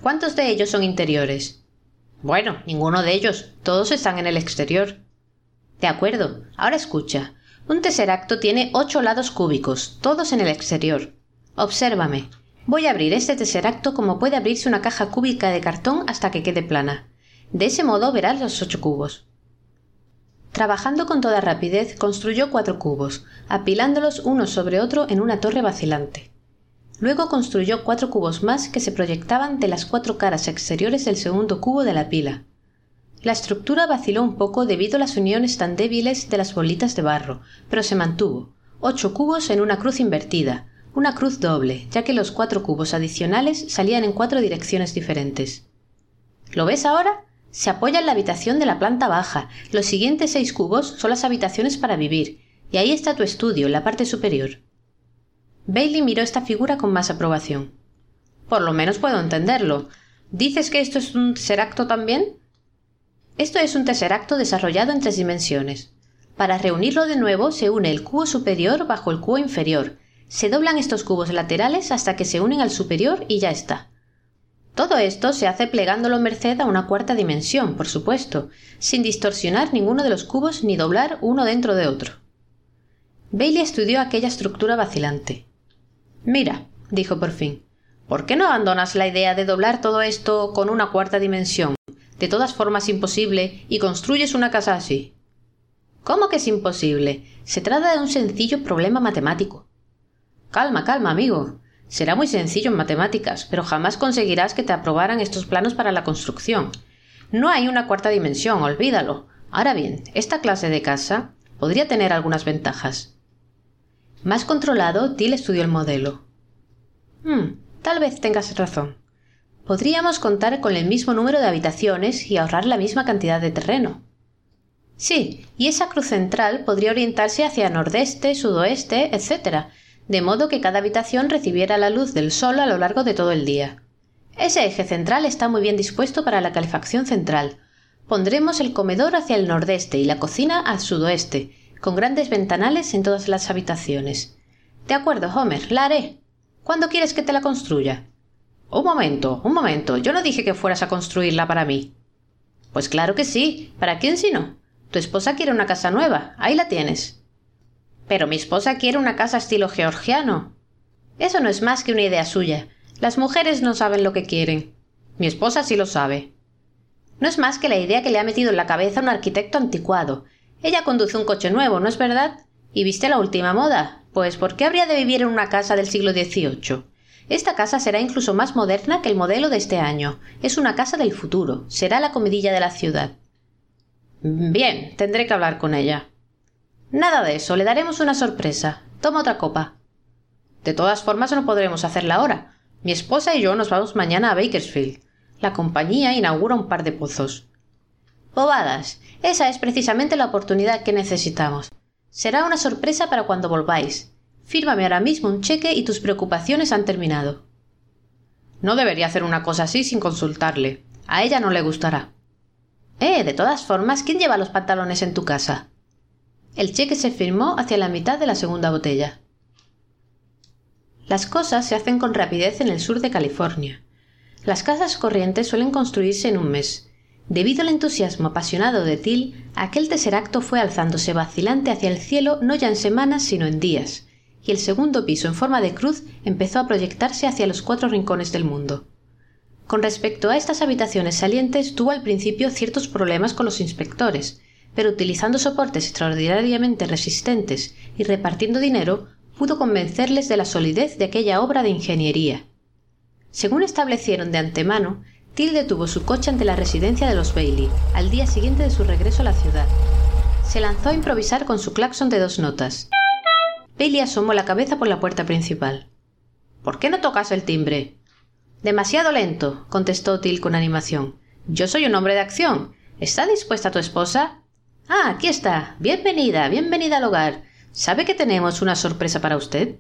¿Cuántos 0.01 0.37
de 0.37 0.49
ellos 0.49 0.71
son 0.71 0.85
interiores? 0.85 1.65
Bueno, 2.23 2.63
ninguno 2.69 3.03
de 3.03 3.15
ellos. 3.15 3.55
Todos 3.65 3.91
están 3.91 4.21
en 4.21 4.29
el 4.29 4.37
exterior. 4.37 5.01
De 5.81 5.89
acuerdo. 5.89 6.45
Ahora 6.57 6.77
escucha. 6.77 7.35
Un 7.67 7.83
tesseracto 7.83 8.39
tiene 8.39 8.71
ocho 8.75 9.03
lados 9.03 9.33
cúbicos, 9.33 9.99
todos 10.01 10.33
en 10.33 10.41
el 10.41 10.47
exterior. 10.47 11.13
Obsérvame. 11.57 12.31
Voy 12.65 12.87
a 12.87 12.91
abrir 12.93 13.13
este 13.13 13.35
tesseracto 13.35 13.93
como 13.93 14.21
puede 14.21 14.37
abrirse 14.37 14.69
una 14.69 14.83
caja 14.83 15.11
cúbica 15.11 15.51
de 15.51 15.61
cartón 15.61 16.05
hasta 16.07 16.31
que 16.31 16.45
quede 16.45 16.63
plana. 16.63 17.09
De 17.51 17.67
ese 17.67 17.83
modo 17.83 18.13
verás 18.13 18.39
los 18.39 18.63
ocho 18.63 18.81
cubos. 18.81 19.27
Trabajando 20.53 21.07
con 21.07 21.21
toda 21.21 21.41
rapidez, 21.41 21.97
construyó 21.97 22.51
cuatro 22.51 22.79
cubos, 22.79 23.25
apilándolos 23.49 24.21
uno 24.21 24.47
sobre 24.47 24.81
otro 24.81 25.07
en 25.09 25.21
una 25.21 25.41
torre 25.41 25.63
vacilante. 25.63 26.31
Luego 26.99 27.29
construyó 27.29 27.85
cuatro 27.85 28.11
cubos 28.11 28.43
más 28.43 28.69
que 28.69 28.81
se 28.81 28.93
proyectaban 28.93 29.59
de 29.61 29.69
las 29.69 29.87
cuatro 29.87 30.19
caras 30.19 30.49
exteriores 30.49 31.05
del 31.05 31.17
segundo 31.17 31.61
cubo 31.61 31.85
de 31.85 31.95
la 31.95 32.09
pila. 32.09 32.45
La 33.23 33.33
estructura 33.33 33.87
vaciló 33.87 34.23
un 34.23 34.37
poco 34.37 34.67
debido 34.67 34.97
a 34.97 34.99
las 34.99 35.17
uniones 35.17 35.57
tan 35.57 35.77
débiles 35.77 36.29
de 36.29 36.37
las 36.37 36.55
bolitas 36.55 36.97
de 36.97 37.03
barro, 37.03 37.41
pero 37.69 37.83
se 37.83 37.95
mantuvo. 37.95 38.53
Ocho 38.81 39.15
cubos 39.15 39.51
en 39.51 39.61
una 39.61 39.79
cruz 39.79 40.01
invertida, 40.01 40.67
una 40.95 41.15
cruz 41.15 41.39
doble, 41.39 41.87
ya 41.91 42.03
que 42.03 42.13
los 42.13 42.33
cuatro 42.33 42.63
cubos 42.63 42.95
adicionales 42.95 43.73
salían 43.73 44.05
en 44.05 44.13
cuatro 44.13 44.41
direcciones 44.41 44.95
diferentes. 44.95 45.67
¿Lo 46.53 46.65
ves 46.65 46.85
ahora? 46.85 47.25
Se 47.51 47.71
apoya 47.71 47.99
en 47.99 48.07
la 48.07 48.13
habitación 48.13 48.59
de 48.59 48.67
la 48.67 48.79
planta 48.79 49.09
baja. 49.09 49.49
Los 49.73 49.87
siguientes 49.87 50.33
seis 50.33 50.53
cubos 50.53 50.87
son 50.99 51.11
las 51.11 51.25
habitaciones 51.25 51.77
para 51.77 51.97
vivir, 51.97 52.41
y 52.71 52.77
ahí 52.77 52.93
está 52.93 53.17
tu 53.17 53.23
estudio, 53.23 53.67
en 53.67 53.73
la 53.73 53.85
parte 53.85 54.07
superior. 54.07 54.61
Bailey 55.67 56.03
miró 56.03 56.23
esta 56.23 56.43
figura 56.43 56.77
con 56.79 56.93
más 56.93 57.11
aprobación. 57.11 57.73
Por 58.49 58.63
lo 58.63 58.73
menos 58.73 58.99
puedo 58.99 59.21
entenderlo. 59.21 59.89
¿Dices 60.31 60.71
que 60.71 60.81
esto 60.81 60.99
es 60.99 61.15
un 61.15 61.35
tesseracto 61.35 61.87
también? 61.87 62.37
Esto 63.39 63.59
es 63.59 63.75
un 63.75 63.85
tesseracto 63.85 64.37
desarrollado 64.37 64.93
en 64.93 65.01
tres 65.01 65.17
dimensiones. 65.17 65.93
Para 66.37 66.59
reunirlo 66.59 67.07
de 67.07 67.17
nuevo 67.17 67.53
se 67.53 67.71
une 67.71 67.91
el 67.91 68.03
cubo 68.03 68.27
superior 68.27 68.87
bajo 68.87 69.11
el 69.11 69.21
cubo 69.21 69.39
inferior. 69.39 69.99
Se 70.29 70.49
doblan 70.49 70.79
estos 70.79 71.05
cubos 71.05 71.33
laterales 71.33 71.93
hasta 71.93 72.17
que 72.17 72.25
se 72.25 72.41
unen 72.41 72.61
al 72.61 72.71
superior 72.71 73.25
y 73.29 73.41
ya 73.41 73.51
está. 73.51 73.90
Todo 74.75 74.97
esto 74.97 75.33
se 75.33 75.47
hace 75.47 75.67
plegándolo 75.67 76.19
merced 76.21 76.61
a 76.61 76.67
una 76.67 76.87
cuarta 76.87 77.15
dimensión, 77.15 77.75
por 77.75 77.89
supuesto, 77.89 78.49
sin 78.79 79.03
distorsionar 79.03 79.73
ninguno 79.73 80.03
de 80.03 80.11
los 80.11 80.25
cubos 80.25 80.65
ni 80.65 80.77
doblar 80.77 81.19
uno 81.21 81.45
dentro 81.45 81.75
de 81.75 81.87
otro. 81.87 82.15
Bailey 83.33 83.63
estudió 83.63 84.01
aquella 84.01 84.29
estructura 84.29 84.77
vacilante. 84.77 85.47
Mira, 86.25 86.67
dijo 86.91 87.21
por 87.21 87.31
fin, 87.31 87.65
¿por 88.09 88.27
qué 88.27 88.37
no 88.37 88.47
abandonas 88.47 88.95
la 88.95 89.07
idea 89.07 89.35
de 89.35 89.45
doblar 89.45 89.81
todo 89.81 90.01
esto 90.03 90.53
con 90.53 90.69
una 90.71 90.91
cuarta 90.91 91.19
dimensión, 91.19 91.75
de 92.19 92.29
todas 92.29 92.55
formas 92.55 92.89
imposible, 92.89 93.65
y 93.69 93.79
construyes 93.79 94.35
una 94.35 94.51
casa 94.51 94.75
así? 94.75 95.15
¿Cómo 96.03 96.29
que 96.29 96.37
es 96.37 96.47
imposible? 96.47 97.25
Se 97.45 97.61
trata 97.61 97.93
de 97.93 98.01
un 98.01 98.09
sencillo 98.09 98.63
problema 98.65 99.01
matemático. 99.01 99.69
Calma, 100.51 100.85
calma, 100.85 101.11
amigo. 101.11 101.60
Será 101.91 102.15
muy 102.15 102.29
sencillo 102.29 102.71
en 102.71 102.77
matemáticas, 102.77 103.45
pero 103.45 103.65
jamás 103.65 103.97
conseguirás 103.97 104.55
que 104.55 104.63
te 104.63 104.73
aprobaran 104.73 105.19
estos 105.19 105.45
planos 105.45 105.75
para 105.75 105.91
la 105.91 106.05
construcción. 106.05 106.71
No 107.33 107.49
hay 107.49 107.67
una 107.67 107.89
cuarta 107.89 108.11
dimensión, 108.11 108.63
olvídalo. 108.63 109.27
Ahora 109.51 109.75
bien, 109.75 110.05
esta 110.15 110.41
clase 110.41 110.71
de 110.71 110.83
casa 110.83 111.33
podría 111.59 111.89
tener 111.89 112.13
algunas 112.13 112.45
ventajas. 112.45 113.17
Más 114.23 114.45
controlado, 114.45 115.17
Till 115.17 115.35
estudió 115.35 115.63
el 115.63 115.69
modelo. 115.69 116.23
Hmm, 117.25 117.59
tal 117.83 117.99
vez 117.99 118.21
tengas 118.21 118.57
razón. 118.57 118.97
Podríamos 119.67 120.21
contar 120.21 120.61
con 120.61 120.77
el 120.77 120.87
mismo 120.87 121.13
número 121.13 121.41
de 121.41 121.49
habitaciones 121.49 122.31
y 122.31 122.37
ahorrar 122.37 122.67
la 122.67 122.77
misma 122.77 123.05
cantidad 123.05 123.41
de 123.41 123.51
terreno. 123.51 124.01
Sí, 124.97 125.45
y 125.57 125.67
esa 125.67 125.89
cruz 125.89 126.07
central 126.07 126.65
podría 126.65 126.93
orientarse 126.93 127.45
hacia 127.45 127.69
nordeste, 127.69 128.37
sudoeste, 128.37 129.13
etc., 129.13 129.71
de 130.11 130.23
modo 130.23 130.49
que 130.49 130.61
cada 130.61 130.81
habitación 130.81 131.31
recibiera 131.31 131.79
la 131.79 131.89
luz 131.89 132.15
del 132.15 132.33
sol 132.33 132.59
a 132.59 132.67
lo 132.67 132.79
largo 132.79 133.05
de 133.05 133.15
todo 133.15 133.31
el 133.31 133.45
día. 133.45 133.81
Ese 134.37 134.67
eje 134.67 134.83
central 134.83 135.25
está 135.25 135.49
muy 135.49 135.63
bien 135.63 135.77
dispuesto 135.77 136.25
para 136.25 136.41
la 136.41 136.51
calefacción 136.51 137.07
central. 137.07 137.59
Pondremos 138.09 138.59
el 138.59 138.73
comedor 138.73 139.15
hacia 139.15 139.37
el 139.37 139.47
nordeste 139.47 139.99
y 139.99 140.05
la 140.05 140.19
cocina 140.19 140.59
al 140.59 140.81
sudoeste, 140.81 141.55
con 141.81 141.95
grandes 141.95 142.29
ventanales 142.29 142.93
en 142.95 143.05
todas 143.05 143.29
las 143.29 143.51
habitaciones. 143.51 144.37
De 144.89 144.95
acuerdo, 144.95 145.29
Homer, 145.33 145.71
la 145.71 145.85
haré. 145.85 146.19
¿Cuándo 146.65 146.89
quieres 146.89 147.15
que 147.15 147.23
te 147.23 147.33
la 147.33 147.41
construya? 147.41 148.09
Un 148.69 148.83
momento, 148.83 149.41
un 149.45 149.55
momento. 149.55 149.97
Yo 149.97 150.13
no 150.13 150.25
dije 150.25 150.43
que 150.43 150.55
fueras 150.55 150.83
a 150.83 150.89
construirla 150.89 151.47
para 151.47 151.65
mí. 151.65 151.95
Pues 152.73 152.89
claro 152.89 153.15
que 153.15 153.25
sí. 153.25 153.73
¿Para 153.79 154.01
quién 154.01 154.17
si 154.17 154.33
no? 154.33 154.57
Tu 154.91 154.99
esposa 154.99 155.37
quiere 155.37 155.53
una 155.53 155.67
casa 155.67 155.93
nueva. 155.93 156.35
Ahí 156.37 156.57
la 156.57 156.67
tienes. 156.67 157.20
Pero 158.11 158.27
mi 158.27 158.35
esposa 158.35 158.77
quiere 158.77 158.99
una 158.99 159.15
casa 159.15 159.37
estilo 159.37 159.69
georgiano. 159.69 160.53
Eso 161.21 161.39
no 161.39 161.49
es 161.49 161.63
más 161.63 161.85
que 161.85 161.93
una 161.93 162.03
idea 162.03 162.25
suya. 162.25 162.67
Las 162.99 163.19
mujeres 163.19 163.63
no 163.63 163.73
saben 163.73 164.03
lo 164.03 164.13
que 164.13 164.25
quieren. 164.25 164.75
Mi 165.19 165.29
esposa 165.29 165.63
sí 165.63 165.77
lo 165.77 165.87
sabe. 165.87 166.33
No 167.21 167.29
es 167.29 167.39
más 167.39 167.61
que 167.61 167.69
la 167.69 167.79
idea 167.79 168.03
que 168.03 168.11
le 168.11 168.19
ha 168.19 168.25
metido 168.25 168.51
en 168.51 168.57
la 168.57 168.67
cabeza 168.67 169.01
un 169.01 169.09
arquitecto 169.09 169.59
anticuado, 169.59 170.25
ella 170.61 170.83
conduce 170.83 171.17
un 171.17 171.25
coche 171.25 171.53
nuevo, 171.53 171.79
¿no 171.79 171.89
es 171.89 171.99
verdad? 171.99 172.41
¿Y 172.73 172.83
viste 172.83 173.09
la 173.09 173.21
última 173.21 173.55
moda? 173.55 174.03
Pues 174.13 174.37
¿por 174.37 174.57
qué 174.57 174.65
habría 174.65 174.87
de 174.87 174.97
vivir 174.97 175.23
en 175.23 175.29
una 175.29 175.49
casa 175.49 175.77
del 175.77 175.87
siglo 175.87 176.11
XVIII? 176.11 176.83
Esta 177.29 177.55
casa 177.55 177.79
será 177.79 178.01
incluso 178.01 178.35
más 178.35 178.57
moderna 178.57 179.03
que 179.03 179.09
el 179.09 179.15
modelo 179.15 179.51
de 179.51 179.59
este 179.59 179.79
año. 179.79 180.19
Es 180.43 180.59
una 180.59 180.75
casa 180.75 180.97
del 180.97 181.13
futuro. 181.13 181.65
Será 181.69 182.01
la 182.01 182.11
comidilla 182.11 182.53
de 182.53 182.59
la 182.59 182.73
ciudad. 182.73 183.13
Bien, 184.21 184.97
tendré 184.97 185.29
que 185.29 185.33
hablar 185.33 185.59
con 185.59 185.75
ella. 185.75 186.10
Nada 186.91 187.23
de 187.23 187.37
eso, 187.37 187.57
le 187.57 187.65
daremos 187.65 188.01
una 188.01 188.15
sorpresa. 188.15 188.83
Toma 189.01 189.21
otra 189.21 189.39
copa. 189.39 189.75
De 190.65 190.75
todas 190.75 191.03
formas 191.03 191.31
no 191.33 191.47
podremos 191.47 191.85
hacerla 191.85 192.17
ahora. 192.17 192.57
Mi 192.83 192.93
esposa 192.93 193.35
y 193.37 193.43
yo 193.43 193.55
nos 193.55 193.71
vamos 193.71 193.95
mañana 193.95 194.31
a 194.31 194.35
Bakersfield. 194.35 195.01
La 195.41 195.53
compañía 195.53 196.15
inaugura 196.15 196.55
un 196.55 196.69
par 196.69 196.83
de 196.83 196.93
pozos. 196.93 197.49
Bobadas. 198.35 199.01
Esa 199.23 199.49
es 199.49 199.59
precisamente 199.59 200.17
la 200.17 200.27
oportunidad 200.27 200.83
que 200.83 200.93
necesitamos. 200.93 201.71
Será 202.11 202.45
una 202.45 202.57
sorpresa 202.57 203.09
para 203.09 203.25
cuando 203.25 203.49
volváis. 203.49 204.13
Fírmame 204.45 204.83
ahora 204.83 205.01
mismo 205.01 205.29
un 205.29 205.43
cheque 205.43 205.73
y 205.75 205.85
tus 205.85 206.01
preocupaciones 206.01 206.73
han 206.73 206.85
terminado. 206.85 207.43
No 208.63 208.75
debería 208.75 209.07
hacer 209.07 209.23
una 209.23 209.43
cosa 209.43 209.63
así 209.63 209.85
sin 209.85 210.01
consultarle. 210.01 210.85
A 211.07 211.23
ella 211.23 211.39
no 211.39 211.51
le 211.51 211.63
gustará. 211.63 212.11
Eh, 212.99 213.25
de 213.25 213.33
todas 213.33 213.63
formas, 213.63 214.03
¿quién 214.03 214.19
lleva 214.19 214.37
los 214.37 214.51
pantalones 214.51 215.03
en 215.03 215.15
tu 215.15 215.25
casa? 215.25 215.69
El 216.57 216.73
cheque 216.73 216.95
se 216.95 217.11
firmó 217.11 217.57
hacia 217.59 217.79
la 217.79 217.89
mitad 217.89 218.19
de 218.19 218.27
la 218.27 218.35
segunda 218.35 218.71
botella. 218.71 219.21
Las 221.07 221.27
cosas 221.27 221.67
se 221.67 221.75
hacen 221.75 221.99
con 221.99 222.15
rapidez 222.15 222.61
en 222.61 222.69
el 222.69 222.81
sur 222.81 223.01
de 223.01 223.11
California. 223.11 223.83
Las 224.45 224.63
casas 224.63 224.97
corrientes 224.97 225.49
suelen 225.49 225.71
construirse 225.71 226.29
en 226.29 226.39
un 226.39 226.51
mes, 226.51 226.91
Debido 227.31 227.63
al 227.63 227.69
entusiasmo 227.69 228.27
apasionado 228.27 228.85
de 228.85 228.97
Till, 228.97 229.49
aquel 229.55 229.89
tercer 229.89 230.17
acto 230.17 230.41
fue 230.41 230.59
alzándose 230.59 231.13
vacilante 231.13 231.71
hacia 231.71 231.89
el 231.89 231.99
cielo 231.99 232.41
no 232.43 232.57
ya 232.57 232.67
en 232.67 232.75
semanas 232.75 233.23
sino 233.23 233.47
en 233.47 233.61
días, 233.61 234.09
y 234.43 234.51
el 234.51 234.59
segundo 234.59 235.07
piso 235.07 235.29
en 235.29 235.37
forma 235.37 235.61
de 235.61 235.73
cruz 235.73 236.03
empezó 236.25 236.59
a 236.59 236.67
proyectarse 236.67 237.29
hacia 237.29 237.47
los 237.47 237.63
cuatro 237.63 237.89
rincones 237.89 238.33
del 238.33 238.43
mundo. 238.43 238.89
Con 239.69 239.81
respecto 239.81 240.29
a 240.29 240.37
estas 240.37 240.61
habitaciones 240.61 241.15
salientes, 241.15 241.77
tuvo 241.77 241.93
al 241.93 242.03
principio 242.03 242.51
ciertos 242.51 242.89
problemas 242.89 243.33
con 243.33 243.47
los 243.47 243.61
inspectores, 243.61 244.41
pero 244.75 244.91
utilizando 244.91 245.39
soportes 245.39 245.87
extraordinariamente 245.87 246.87
resistentes 246.87 247.75
y 247.97 248.05
repartiendo 248.05 248.61
dinero, 248.61 249.09
pudo 249.39 249.59
convencerles 249.59 250.29
de 250.29 250.37
la 250.37 250.45
solidez 250.45 250.99
de 250.99 251.07
aquella 251.07 251.41
obra 251.41 251.63
de 251.63 251.71
ingeniería. 251.71 252.45
Según 253.31 253.63
establecieron 253.63 254.33
de 254.33 254.39
antemano, 254.39 255.03
Till 255.35 255.53
detuvo 255.55 255.87
su 255.87 256.05
coche 256.05 256.31
ante 256.31 256.45
la 256.45 256.57
residencia 256.57 257.09
de 257.09 257.15
los 257.15 257.35
Bailey, 257.35 257.69
al 257.95 258.11
día 258.11 258.27
siguiente 258.27 258.65
de 258.65 258.71
su 258.71 258.85
regreso 258.85 259.23
a 259.23 259.25
la 259.25 259.33
ciudad. 259.33 259.67
Se 260.45 260.61
lanzó 260.61 260.89
a 260.89 260.95
improvisar 260.95 261.45
con 261.45 261.59
su 261.59 261.73
claxon 261.73 262.11
de 262.11 262.19
dos 262.19 262.39
notas. 262.39 262.91
Bailey 263.79 264.01
asomó 264.01 264.35
la 264.35 264.45
cabeza 264.45 264.79
por 264.79 264.89
la 264.89 265.01
puerta 265.01 265.25
principal. 265.25 265.89
¿Por 266.63 266.79
qué 266.79 266.91
no 266.91 267.01
tocas 267.01 267.31
el 267.31 267.45
timbre? 267.45 267.97
Demasiado 268.63 269.13
lento, 269.13 269.65
contestó 269.71 270.21
Till 270.21 270.41
con 270.41 270.55
animación. 270.55 271.17
Yo 271.47 271.67
soy 271.67 271.87
un 271.87 271.95
hombre 271.95 272.15
de 272.15 272.21
acción. 272.21 272.75
¿Está 272.99 273.27
dispuesta 273.27 273.71
tu 273.71 273.79
esposa? 273.79 274.40
Ah, 274.93 275.11
aquí 275.11 275.29
está. 275.29 275.77
Bienvenida, 275.79 276.49
bienvenida 276.49 276.97
al 276.97 277.05
hogar. 277.05 277.45
¿Sabe 277.71 278.05
que 278.05 278.13
tenemos 278.13 278.61
una 278.61 278.75
sorpresa 278.75 279.21
para 279.21 279.37
usted? 279.37 279.77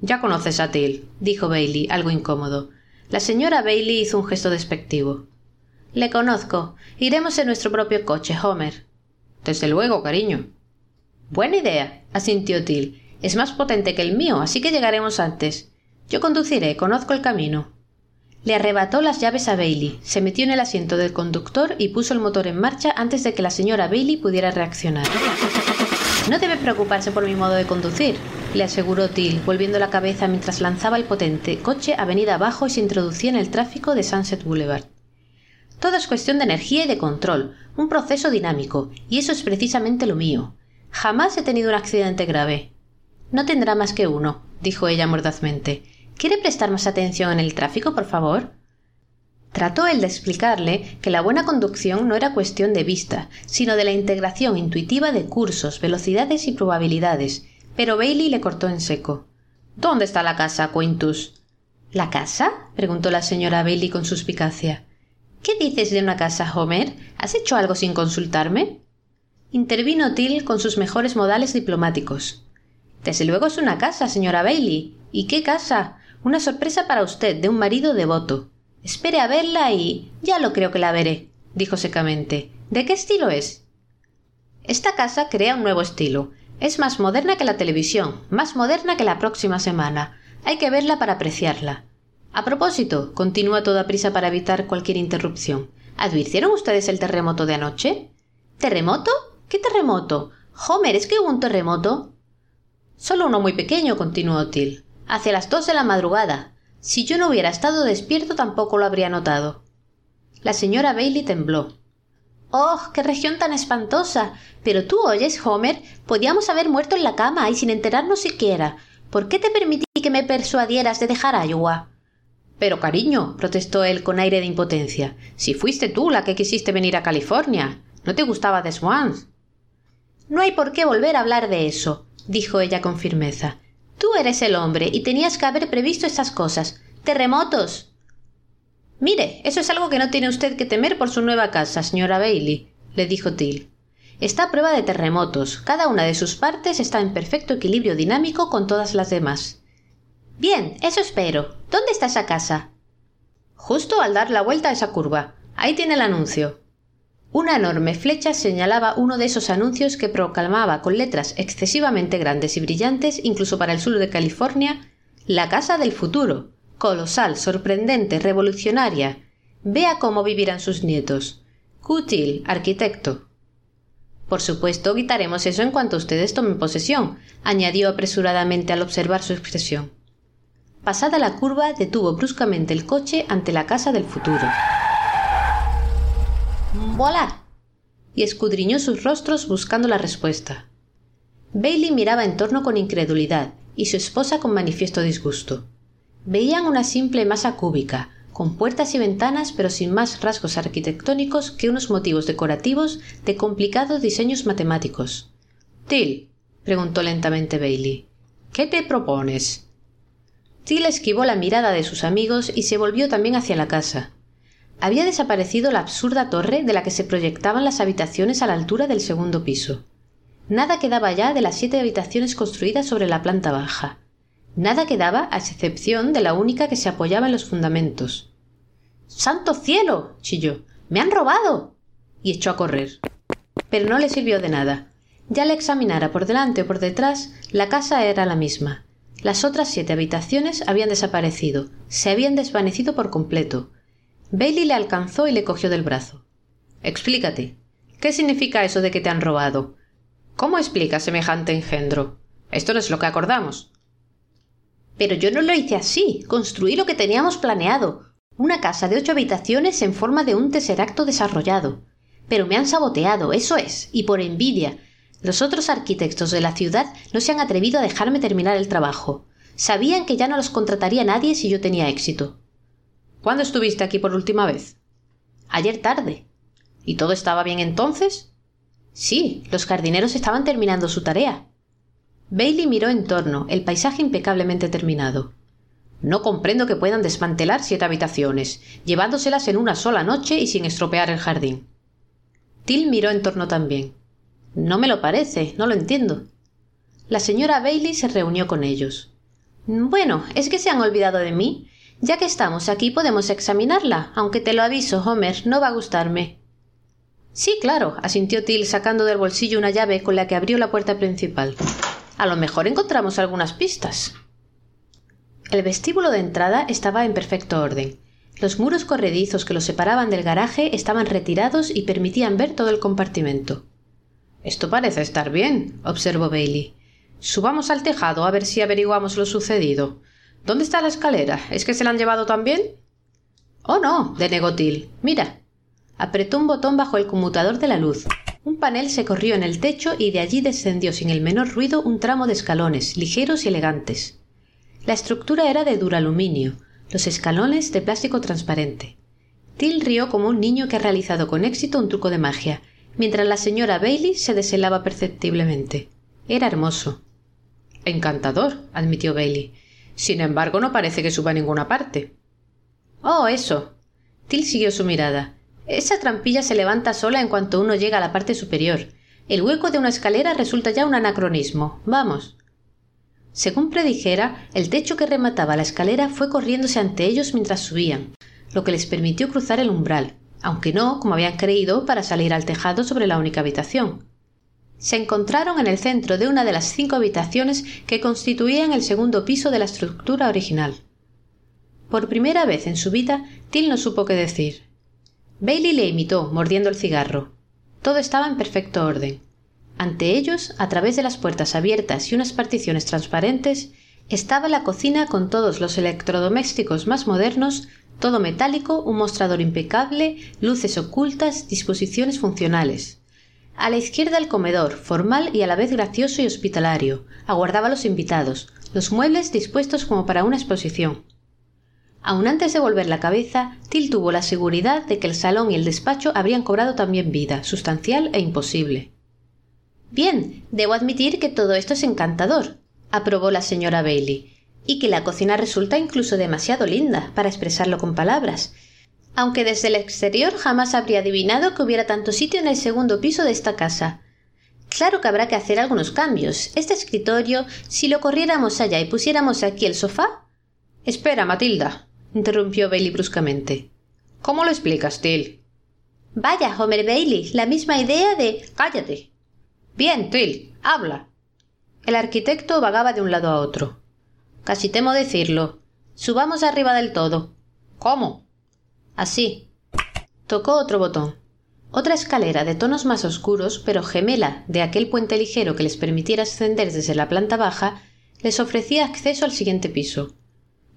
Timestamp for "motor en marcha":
22.20-22.90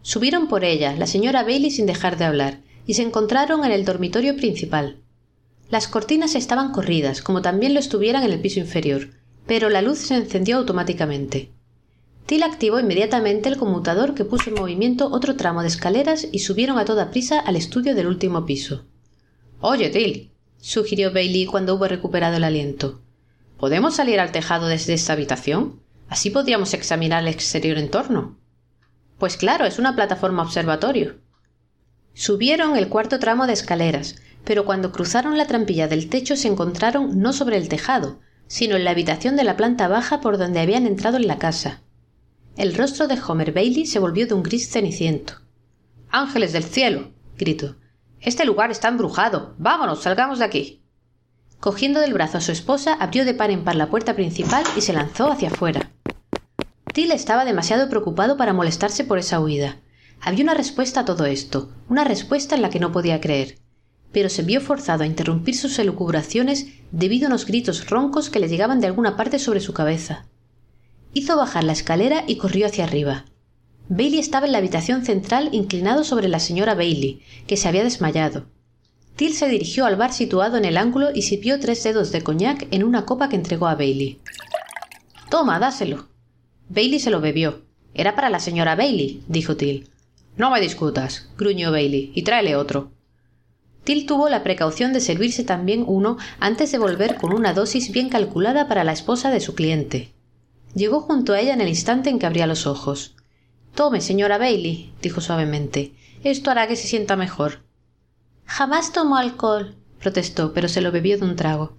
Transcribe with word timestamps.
Subieron 0.03 0.47
por 0.47 0.63
ella, 0.63 0.95
la 0.95 1.07
señora 1.07 1.43
Bailey 1.43 1.71
sin 1.71 1.85
dejar 1.85 2.17
de 2.17 2.25
hablar, 2.25 2.59
y 2.85 2.93
se 2.93 3.01
encontraron 3.01 3.65
en 3.65 3.71
el 3.71 3.85
dormitorio 3.85 4.35
principal. 4.35 5.01
Las 5.69 5.87
cortinas 5.87 6.35
estaban 6.35 6.71
corridas, 6.71 7.21
como 7.21 7.41
también 7.41 7.73
lo 7.73 7.79
estuvieran 7.79 8.23
en 8.23 8.31
el 8.31 8.41
piso 8.41 8.59
inferior, 8.59 9.09
pero 9.47 9.69
la 9.69 9.81
luz 9.81 9.97
se 9.99 10.15
encendió 10.15 10.57
automáticamente. 10.57 11.51
Till 12.25 12.43
activó 12.43 12.79
inmediatamente 12.79 13.49
el 13.49 13.57
conmutador 13.57 14.15
que 14.15 14.23
puso 14.23 14.49
en 14.49 14.55
movimiento 14.55 15.09
otro 15.11 15.35
tramo 15.35 15.61
de 15.61 15.67
escaleras 15.67 16.27
y 16.31 16.39
subieron 16.39 16.79
a 16.79 16.85
toda 16.85 17.11
prisa 17.11 17.39
al 17.39 17.55
estudio 17.55 17.95
del 17.95 18.07
último 18.07 18.45
piso. 18.45 18.85
Oye, 19.59 19.89
Till, 19.89 20.31
sugirió 20.57 21.11
Bailey 21.11 21.45
cuando 21.45 21.75
hubo 21.75 21.87
recuperado 21.87 22.37
el 22.37 22.43
aliento. 22.43 23.01
¿Podemos 23.57 23.95
salir 23.95 24.19
al 24.19 24.31
tejado 24.31 24.67
desde 24.67 24.93
esta 24.93 25.13
habitación? 25.13 25.81
Así 26.07 26.29
podríamos 26.29 26.73
examinar 26.73 27.23
el 27.23 27.29
exterior 27.29 27.77
en 27.77 27.89
torno. 27.89 28.37
Pues 29.17 29.37
claro, 29.37 29.65
es 29.65 29.79
una 29.79 29.95
plataforma 29.95 30.43
observatorio. 30.43 31.15
Subieron 32.13 32.77
el 32.77 32.89
cuarto 32.89 33.19
tramo 33.19 33.47
de 33.47 33.53
escaleras, 33.53 34.15
pero 34.45 34.65
cuando 34.65 34.91
cruzaron 34.91 35.37
la 35.37 35.47
trampilla 35.47 35.87
del 35.87 36.09
techo 36.09 36.35
se 36.35 36.47
encontraron 36.47 37.19
no 37.19 37.33
sobre 37.33 37.57
el 37.57 37.69
tejado, 37.69 38.19
sino 38.47 38.75
en 38.75 38.83
la 38.83 38.91
habitación 38.91 39.35
de 39.35 39.43
la 39.43 39.57
planta 39.57 39.87
baja 39.87 40.21
por 40.21 40.37
donde 40.37 40.59
habían 40.59 40.85
entrado 40.85 41.17
en 41.17 41.27
la 41.27 41.37
casa. 41.37 41.81
El 42.55 42.75
rostro 42.75 43.07
de 43.07 43.19
Homer 43.19 43.51
Bailey 43.51 43.87
se 43.87 43.97
volvió 43.97 44.27
de 44.27 44.35
un 44.35 44.43
gris 44.43 44.69
ceniciento. 44.69 45.41
Ángeles 46.11 46.53
del 46.53 46.63
cielo. 46.63 47.11
gritó. 47.35 47.77
Este 48.21 48.45
lugar 48.45 48.69
está 48.69 48.89
embrujado. 48.89 49.55
Vámonos, 49.57 50.03
salgamos 50.03 50.37
de 50.37 50.45
aquí. 50.45 50.83
Cogiendo 51.59 51.99
del 51.99 52.13
brazo 52.13 52.37
a 52.37 52.41
su 52.41 52.51
esposa, 52.51 52.93
abrió 52.93 53.25
de 53.25 53.33
par 53.33 53.49
en 53.49 53.63
par 53.63 53.75
la 53.75 53.89
puerta 53.89 54.15
principal 54.15 54.63
y 54.77 54.81
se 54.81 54.93
lanzó 54.93 55.31
hacia 55.31 55.47
afuera. 55.49 55.89
Till 56.93 57.11
estaba 57.11 57.43
demasiado 57.43 57.89
preocupado 57.89 58.37
para 58.37 58.53
molestarse 58.53 59.03
por 59.03 59.17
esa 59.17 59.39
huida. 59.39 59.79
Había 60.21 60.43
una 60.43 60.53
respuesta 60.53 60.99
a 60.99 61.05
todo 61.05 61.25
esto, 61.25 61.71
una 61.89 62.03
respuesta 62.03 62.53
en 62.53 62.61
la 62.61 62.69
que 62.69 62.79
no 62.79 62.91
podía 62.91 63.19
creer, 63.19 63.57
pero 64.11 64.29
se 64.29 64.43
vio 64.43 64.61
forzado 64.61 65.03
a 65.03 65.07
interrumpir 65.07 65.57
sus 65.57 65.79
elucubraciones 65.79 66.67
debido 66.91 67.25
a 67.25 67.29
unos 67.29 67.47
gritos 67.47 67.89
roncos 67.89 68.29
que 68.29 68.39
le 68.39 68.47
llegaban 68.47 68.79
de 68.79 68.85
alguna 68.85 69.17
parte 69.17 69.39
sobre 69.39 69.59
su 69.59 69.73
cabeza. 69.73 70.27
Hizo 71.13 71.37
bajar 71.37 71.63
la 71.63 71.73
escalera 71.73 72.23
y 72.27 72.37
corrió 72.37 72.65
hacia 72.65 72.85
arriba. 72.85 73.25
Bailey 73.89 74.19
estaba 74.19 74.45
en 74.45 74.53
la 74.53 74.57
habitación 74.57 75.05
central 75.05 75.49
inclinado 75.51 76.03
sobre 76.03 76.27
la 76.27 76.39
señora 76.39 76.73
Bailey, 76.73 77.21
que 77.45 77.57
se 77.57 77.67
había 77.67 77.83
desmayado. 77.83 78.45
Till 79.15 79.33
se 79.33 79.47
dirigió 79.47 79.85
al 79.85 79.95
bar 79.95 80.11
situado 80.11 80.57
en 80.57 80.65
el 80.65 80.77
ángulo 80.77 81.09
y 81.13 81.21
sirvió 81.21 81.59
tres 81.59 81.83
dedos 81.83 82.11
de 82.11 82.23
coñac 82.23 82.67
en 82.71 82.83
una 82.83 83.05
copa 83.05 83.29
que 83.29 83.35
entregó 83.35 83.67
a 83.67 83.75
Bailey. 83.75 84.19
Toma, 85.29 85.59
dáselo. 85.59 86.07
Bailey 86.69 86.99
se 86.99 87.11
lo 87.11 87.21
bebió. 87.21 87.61
Era 87.93 88.15
para 88.15 88.31
la 88.31 88.39
señora 88.39 88.75
Bailey, 88.75 89.21
dijo 89.27 89.55
Till. 89.55 89.89
No 90.35 90.49
me 90.49 90.59
discutas, 90.59 91.29
gruñó 91.37 91.71
Bailey, 91.71 92.11
y 92.15 92.23
tráele 92.23 92.55
otro. 92.55 92.91
Till 93.83 94.07
tuvo 94.07 94.29
la 94.29 94.43
precaución 94.43 94.93
de 94.93 95.01
servirse 95.01 95.43
también 95.43 95.83
uno 95.85 96.17
antes 96.39 96.71
de 96.71 96.79
volver 96.79 97.17
con 97.17 97.33
una 97.33 97.53
dosis 97.53 97.91
bien 97.91 98.09
calculada 98.09 98.67
para 98.67 98.83
la 98.83 98.93
esposa 98.93 99.29
de 99.29 99.41
su 99.41 99.53
cliente. 99.53 100.12
Llegó 100.75 101.01
junto 101.01 101.33
a 101.33 101.39
ella 101.39 101.53
en 101.53 101.61
el 101.61 101.67
instante 101.67 102.09
en 102.09 102.19
que 102.19 102.25
abría 102.25 102.47
los 102.47 102.65
ojos. 102.65 103.15
Tome, 103.75 104.01
señora 104.01 104.37
Bailey, 104.37 104.93
dijo 105.01 105.21
suavemente. 105.21 105.95
Esto 106.23 106.51
hará 106.51 106.67
que 106.67 106.75
se 106.75 106.87
sienta 106.87 107.15
mejor. 107.15 107.63
Jamás 108.45 108.91
tomó 108.91 109.17
alcohol, 109.17 109.75
protestó, 109.99 110.53
pero 110.53 110.67
se 110.67 110.81
lo 110.81 110.91
bebió 110.91 111.17
de 111.17 111.25
un 111.25 111.35
trago. 111.35 111.77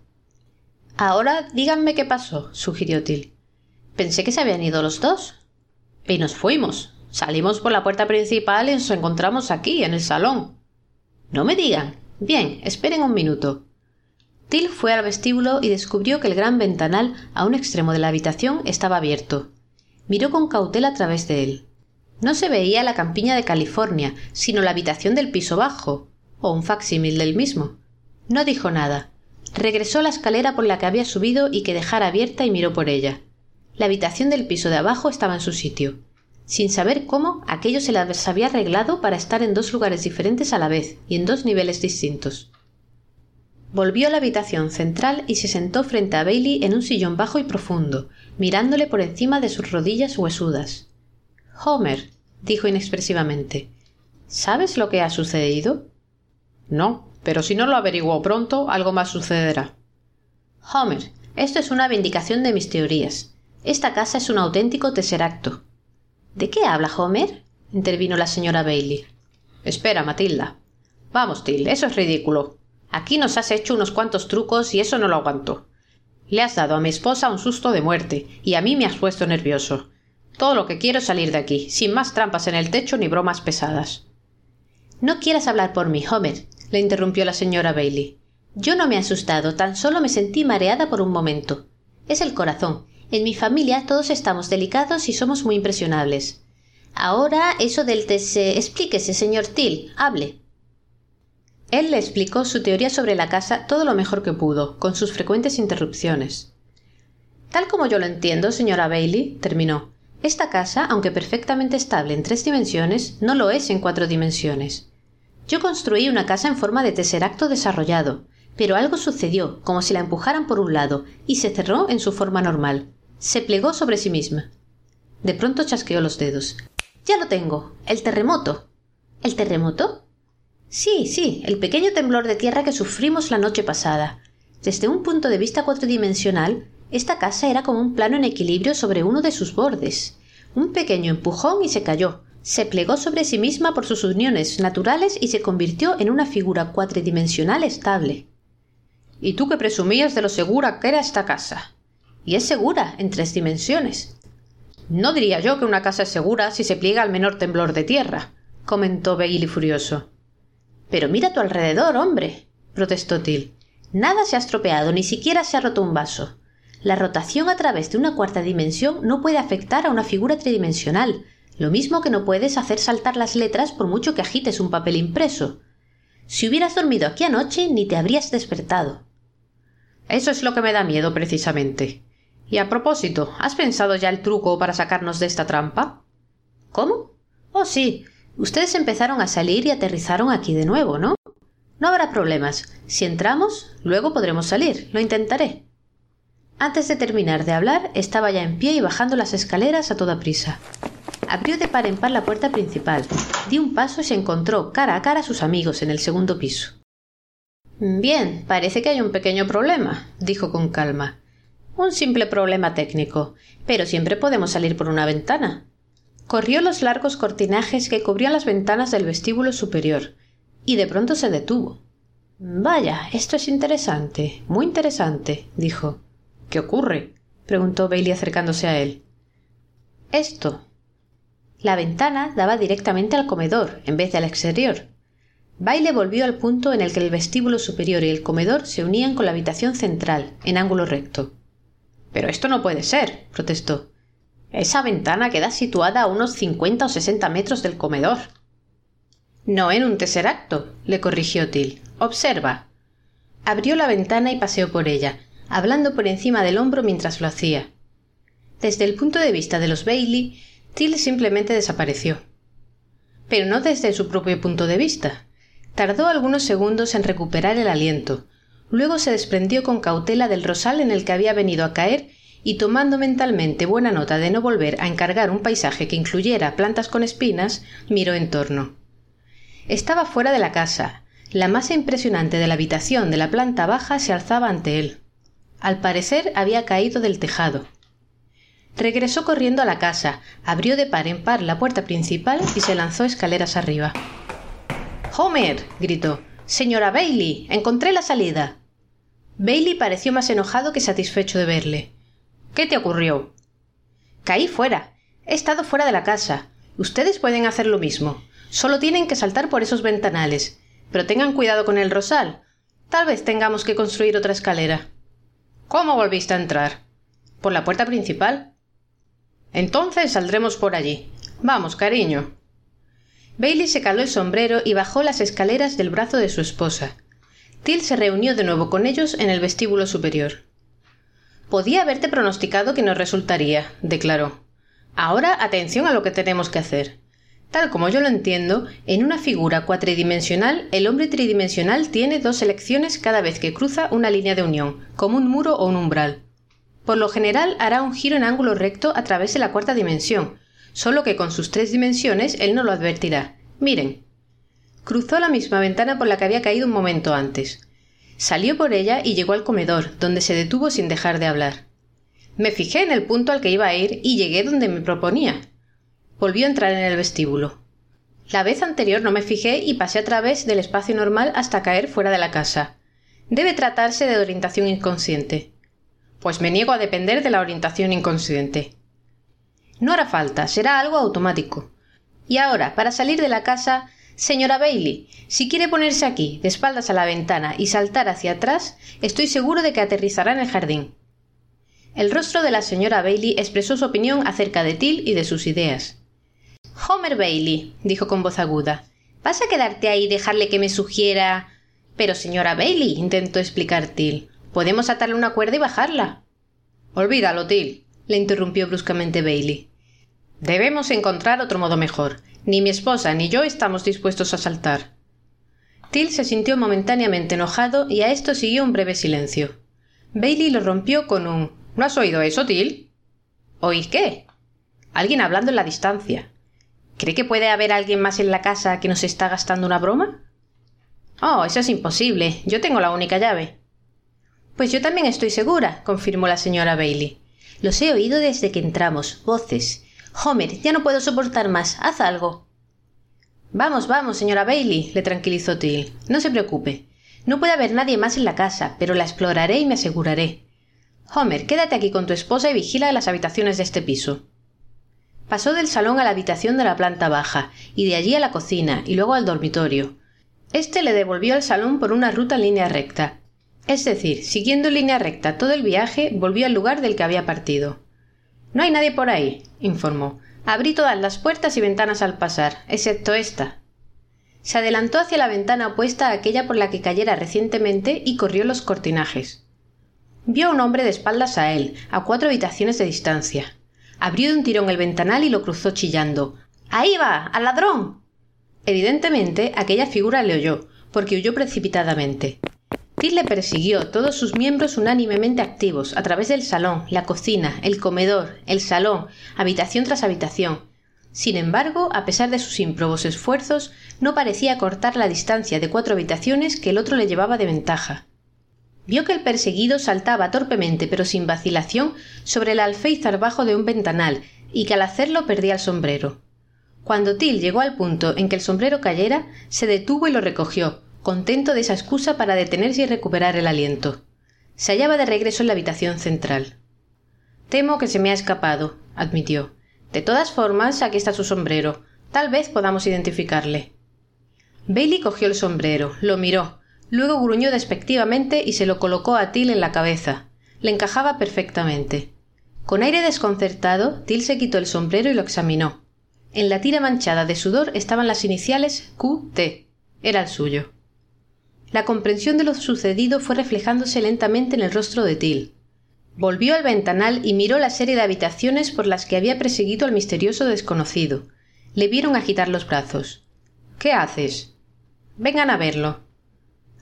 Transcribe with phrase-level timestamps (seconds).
[0.97, 3.35] Ahora díganme qué pasó, sugirió Till.
[3.97, 5.35] Pensé que se habían ido los dos.
[6.07, 6.95] Y nos fuimos.
[7.11, 10.59] Salimos por la puerta principal y nos encontramos aquí, en el salón.
[11.31, 11.97] No me digan.
[12.21, 13.64] Bien, esperen un minuto.
[14.49, 18.09] Till fue al vestíbulo y descubrió que el gran ventanal a un extremo de la
[18.09, 19.51] habitación estaba abierto.
[20.07, 21.67] Miró con cautela a través de él.
[22.21, 26.09] No se veía la campiña de California, sino la habitación del piso bajo,
[26.41, 27.77] o un facsímil del mismo.
[28.29, 29.11] No dijo nada.
[29.55, 32.73] Regresó a la escalera por la que había subido y que dejara abierta y miró
[32.73, 33.21] por ella.
[33.77, 35.99] La habitación del piso de abajo estaba en su sitio.
[36.47, 40.59] Sin saber cómo, aquello se las había arreglado para estar en dos lugares diferentes a
[40.59, 42.51] la vez y en dos niveles distintos.
[43.75, 47.41] Volvió a la habitación central y se sentó frente a Bailey en un sillón bajo
[47.41, 48.09] y profundo,
[48.39, 50.87] mirándole por encima de sus rodillas huesudas.
[51.65, 52.11] Homer,
[52.41, 53.69] dijo inexpresivamente,
[54.29, 55.89] ¿sabes lo que ha sucedido?
[56.69, 59.75] No, pero si no lo averiguo pronto, algo más sucederá.
[60.73, 63.35] Homer, esto es una vindicación de mis teorías.
[63.65, 65.65] Esta casa es un auténtico tesseracto.
[66.37, 67.43] ¿De qué habla Homer?
[67.73, 69.05] intervino la señora Bailey.
[69.65, 70.59] Espera, Matilda.
[71.13, 72.59] Vamos, Till, eso es ridículo.
[72.95, 75.67] Aquí nos has hecho unos cuantos trucos y eso no lo aguanto.
[76.29, 78.95] Le has dado a mi esposa un susto de muerte y a mí me has
[78.95, 79.89] puesto nervioso.
[80.39, 83.09] Todo lo que quiero es salir de aquí, sin más trampas en el techo ni
[83.09, 84.05] bromas pesadas.
[85.01, 88.21] No quieras hablar por mí, Homer, le interrumpió la señora Bailey.
[88.55, 91.67] Yo no me he asustado, tan solo me sentí mareada por un momento.
[92.07, 92.87] Es el corazón.
[93.11, 96.45] En mi familia todos estamos delicados y somos muy impresionables.
[96.95, 98.57] Ahora eso del tese.
[98.57, 99.93] Explíquese, señor Till.
[99.97, 100.44] Hable.
[101.71, 105.13] Él le explicó su teoría sobre la casa todo lo mejor que pudo, con sus
[105.13, 106.53] frecuentes interrupciones.
[107.51, 112.45] Tal como yo lo entiendo, señora Bailey, terminó, esta casa, aunque perfectamente estable en tres
[112.47, 114.89] dimensiones, no lo es en cuatro dimensiones.
[115.47, 118.25] Yo construí una casa en forma de tesseracto desarrollado,
[118.57, 122.11] pero algo sucedió, como si la empujaran por un lado, y se cerró en su
[122.11, 122.89] forma normal.
[123.19, 124.51] Se plegó sobre sí misma.
[125.23, 126.57] De pronto chasqueó los dedos.
[127.05, 127.73] Ya lo tengo.
[127.87, 128.67] El terremoto.
[129.23, 130.04] ¿El terremoto?
[130.77, 134.19] Sí, sí, el pequeño temblor de tierra que sufrimos la noche pasada.
[134.61, 139.05] Desde un punto de vista cuatridimensional, esta casa era como un plano en equilibrio sobre
[139.05, 140.17] uno de sus bordes.
[140.57, 145.17] Un pequeño empujón y se cayó, se plegó sobre sí misma por sus uniones naturales
[145.21, 148.27] y se convirtió en una figura cuatridimensional estable.
[149.21, 151.73] ¿Y tú qué presumías de lo segura que era esta casa?
[152.25, 154.17] Y es segura, en tres dimensiones.
[154.89, 157.85] No diría yo que una casa es segura si se pliega al menor temblor de
[157.85, 158.33] tierra,
[158.65, 160.11] comentó Bailey furioso.
[160.95, 163.57] Pero mira a tu alrededor, hombre, protestó Till.
[163.93, 166.39] Nada se ha estropeado, ni siquiera se ha roto un vaso.
[166.85, 171.25] La rotación a través de una cuarta dimensión no puede afectar a una figura tridimensional,
[171.59, 174.95] lo mismo que no puedes hacer saltar las letras por mucho que agites un papel
[174.95, 175.63] impreso.
[176.27, 179.03] Si hubieras dormido aquí anoche ni te habrías despertado.
[180.09, 182.05] Eso es lo que me da miedo precisamente.
[182.47, 186.05] Y a propósito, ¿has pensado ya el truco para sacarnos de esta trampa?
[186.71, 187.11] ¿Cómo?
[187.51, 188.05] Oh, sí.
[188.37, 191.15] Ustedes empezaron a salir y aterrizaron aquí de nuevo, ¿no?
[191.79, 192.73] No habrá problemas.
[192.87, 194.91] Si entramos, luego podremos salir.
[194.93, 195.65] Lo intentaré.
[196.59, 200.21] Antes de terminar de hablar, estaba ya en pie y bajando las escaleras a toda
[200.21, 200.61] prisa.
[201.29, 203.05] Abrió de par en par la puerta principal,
[203.51, 206.39] dio un paso y se encontró cara a cara a sus amigos en el segundo
[206.39, 206.75] piso.
[207.81, 211.21] Bien, parece que hay un pequeño problema, dijo con calma.
[211.77, 213.35] Un simple problema técnico,
[213.67, 215.67] pero siempre podemos salir por una ventana.
[216.27, 220.15] Corrió los largos cortinajes que cubrían las ventanas del vestíbulo superior,
[220.65, 221.83] y de pronto se detuvo.
[222.39, 226.01] Vaya, esto es interesante, muy interesante, dijo.
[226.51, 227.15] ¿Qué ocurre?
[227.47, 229.03] preguntó Bailey acercándose a él.
[230.13, 230.65] Esto,
[231.65, 234.89] la ventana daba directamente al comedor, en vez de al exterior.
[235.59, 239.15] Baile volvió al punto en el que el vestíbulo superior y el comedor se unían
[239.15, 241.33] con la habitación central, en ángulo recto.
[242.13, 243.94] Pero esto no puede ser, protestó.
[244.55, 248.19] Esa ventana queda situada a unos cincuenta o sesenta metros del comedor.
[249.45, 251.83] No en un tesseracto, le corrigió Till.
[251.99, 252.69] Observa.
[253.45, 257.73] Abrió la ventana y paseó por ella, hablando por encima del hombro mientras lo hacía.
[258.61, 260.41] Desde el punto de vista de los Bailey,
[260.75, 262.23] Till simplemente desapareció.
[263.29, 265.27] Pero no desde su propio punto de vista.
[265.75, 268.29] Tardó algunos segundos en recuperar el aliento.
[268.71, 272.14] Luego se desprendió con cautela del rosal en el que había venido a caer
[272.45, 276.89] y tomando mentalmente buena nota de no volver a encargar un paisaje que incluyera plantas
[276.89, 278.77] con espinas, miró en torno.
[279.67, 281.03] Estaba fuera de la casa.
[281.33, 285.01] La masa impresionante de la habitación de la planta baja se alzaba ante él.
[285.59, 287.67] Al parecer había caído del tejado.
[288.77, 292.75] Regresó corriendo a la casa, abrió de par en par la puerta principal y se
[292.75, 293.93] lanzó escaleras arriba.
[295.17, 295.65] Homer.
[295.81, 296.21] gritó.
[296.45, 297.47] Señora Bailey.
[297.51, 298.59] Encontré la salida.
[299.39, 301.94] Bailey pareció más enojado que satisfecho de verle.
[302.55, 303.35] ¿Qué te ocurrió?
[304.23, 304.95] Caí fuera.
[305.27, 306.51] He estado fuera de la casa.
[306.79, 308.23] Ustedes pueden hacer lo mismo.
[308.49, 310.61] Solo tienen que saltar por esos ventanales.
[310.93, 312.43] Pero tengan cuidado con el rosal.
[312.91, 314.87] Tal vez tengamos que construir otra escalera.
[315.67, 316.85] ¿Cómo volviste a entrar?
[317.41, 318.55] Por la puerta principal.
[319.53, 321.11] Entonces saldremos por allí.
[321.43, 322.37] Vamos, cariño.
[323.37, 326.97] Bailey se caló el sombrero y bajó las escaleras del brazo de su esposa.
[327.65, 330.44] Till se reunió de nuevo con ellos en el vestíbulo superior.
[331.49, 334.45] Podía haberte pronosticado que no resultaría, declaró.
[334.97, 337.01] Ahora atención a lo que tenemos que hacer.
[337.51, 342.99] Tal como yo lo entiendo, en una figura cuatridimensional, el hombre tridimensional tiene dos elecciones
[342.99, 346.23] cada vez que cruza una línea de unión, como un muro o un umbral.
[346.85, 350.39] Por lo general hará un giro en ángulo recto a través de la cuarta dimensión,
[350.73, 353.37] solo que con sus tres dimensiones él no lo advertirá.
[353.61, 354.05] Miren.
[354.83, 357.64] Cruzó la misma ventana por la que había caído un momento antes.
[358.17, 361.67] Salió por ella y llegó al comedor, donde se detuvo sin dejar de hablar.
[362.37, 365.41] Me fijé en el punto al que iba a ir y llegué donde me proponía.
[366.19, 367.63] Volvió a entrar en el vestíbulo.
[368.31, 371.89] La vez anterior no me fijé y pasé a través del espacio normal hasta caer
[371.89, 372.77] fuera de la casa.
[373.29, 375.53] Debe tratarse de orientación inconsciente.
[376.21, 378.75] Pues me niego a depender de la orientación inconsciente.
[379.81, 381.71] No hará falta, será algo automático.
[382.27, 386.91] Y ahora, para salir de la casa, señora Bailey, si quiere ponerse aquí, de espaldas
[386.91, 390.95] a la ventana y saltar hacia atrás, estoy seguro de que aterrizará en el jardín.
[391.95, 395.47] El rostro de la señora Bailey expresó su opinión acerca de Till y de sus
[395.47, 395.99] ideas.
[396.89, 398.85] Homer Bailey, dijo con voz aguda.
[399.23, 401.49] ¿Vas a quedarte ahí y dejarle que me sugiera?
[401.97, 404.29] Pero señora Bailey, intentó explicar Till.
[404.53, 406.23] Podemos atarle una cuerda y bajarla.
[406.95, 409.69] Olvídalo, Till, le interrumpió bruscamente Bailey.
[410.41, 412.21] Debemos encontrar otro modo mejor.
[412.47, 414.95] Ni mi esposa ni yo estamos dispuestos a saltar.
[415.91, 419.61] Till se sintió momentáneamente enojado y a esto siguió un breve silencio.
[420.13, 422.93] Bailey lo rompió con un ¿No has oído eso, Till?
[423.61, 424.27] ¿Oír qué?
[424.93, 426.31] Alguien hablando en la distancia.
[426.97, 430.23] ¿Cree que puede haber alguien más en la casa que nos está gastando una broma?
[431.21, 432.43] Oh, eso es imposible.
[432.45, 433.59] Yo tengo la única llave.
[434.57, 437.19] Pues yo también estoy segura, confirmó la señora Bailey.
[437.61, 439.23] Los he oído desde que entramos.
[439.25, 439.85] Voces.
[440.23, 441.77] Homer, ya no puedo soportar más.
[441.81, 442.47] Haz algo.
[443.53, 445.93] Vamos, vamos, señora Bailey, le tranquilizó Till.
[446.09, 446.87] No se preocupe.
[447.27, 450.45] No puede haber nadie más en la casa, pero la exploraré y me aseguraré.
[451.15, 454.23] Homer, quédate aquí con tu esposa y vigila las habitaciones de este piso.
[455.29, 458.31] Pasó del salón a la habitación de la planta baja, y de allí a la
[458.31, 459.97] cocina, y luego al dormitorio.
[460.53, 463.21] Este le devolvió al salón por una ruta en línea recta,
[463.67, 467.25] es decir, siguiendo en línea recta todo el viaje, volvió al lugar del que había
[467.25, 467.79] partido.
[468.55, 470.21] No hay nadie por ahí, informó.
[470.47, 473.59] Abrí todas las puertas y ventanas al pasar, excepto esta.
[474.43, 478.45] Se adelantó hacia la ventana opuesta a aquella por la que cayera recientemente y corrió
[478.45, 479.45] los cortinajes.
[480.27, 483.57] Vio a un hombre de espaldas a él, a cuatro habitaciones de distancia.
[483.99, 486.37] Abrió de un tirón el ventanal y lo cruzó chillando.
[486.71, 487.27] Ahí va.
[487.27, 488.03] al ladrón.
[488.67, 492.39] Evidentemente aquella figura le oyó, porque huyó precipitadamente.
[492.99, 497.81] Till le persiguió, todos sus miembros unánimemente activos, a través del salón, la cocina, el
[497.81, 500.61] comedor, el salón, habitación tras habitación.
[501.11, 505.95] Sin embargo, a pesar de sus ímprobos esfuerzos, no parecía cortar la distancia de cuatro
[505.95, 508.07] habitaciones que el otro le llevaba de ventaja.
[508.87, 513.65] Vio que el perseguido saltaba torpemente pero sin vacilación sobre el alféizar bajo de un
[513.65, 514.23] ventanal
[514.53, 516.21] y que al hacerlo perdía el sombrero.
[516.85, 520.83] Cuando Till llegó al punto en que el sombrero cayera, se detuvo y lo recogió,
[521.05, 524.03] contento de esa excusa para detenerse y recuperar el aliento.
[524.57, 526.57] Se hallaba de regreso en la habitación central.
[527.51, 529.55] Temo que se me ha escapado, admitió.
[529.93, 531.83] De todas formas, aquí está su sombrero.
[532.11, 533.75] Tal vez podamos identificarle.
[534.67, 539.51] Bailey cogió el sombrero, lo miró, luego gruñó despectivamente y se lo colocó a Till
[539.51, 540.31] en la cabeza.
[540.63, 542.15] Le encajaba perfectamente.
[542.65, 545.85] Con aire desconcertado, Till se quitó el sombrero y lo examinó.
[546.33, 549.67] En la tira manchada de sudor estaban las iniciales QT.
[550.03, 550.74] Era el suyo.
[551.75, 555.55] La comprensión de lo sucedido fue reflejándose lentamente en el rostro de Till.
[556.17, 559.91] Volvió al ventanal y miró la serie de habitaciones por las que había perseguido al
[559.91, 561.27] misterioso desconocido.
[561.75, 563.27] Le vieron agitar los brazos.
[563.81, 564.55] ¿Qué haces?
[565.17, 565.99] Vengan a verlo.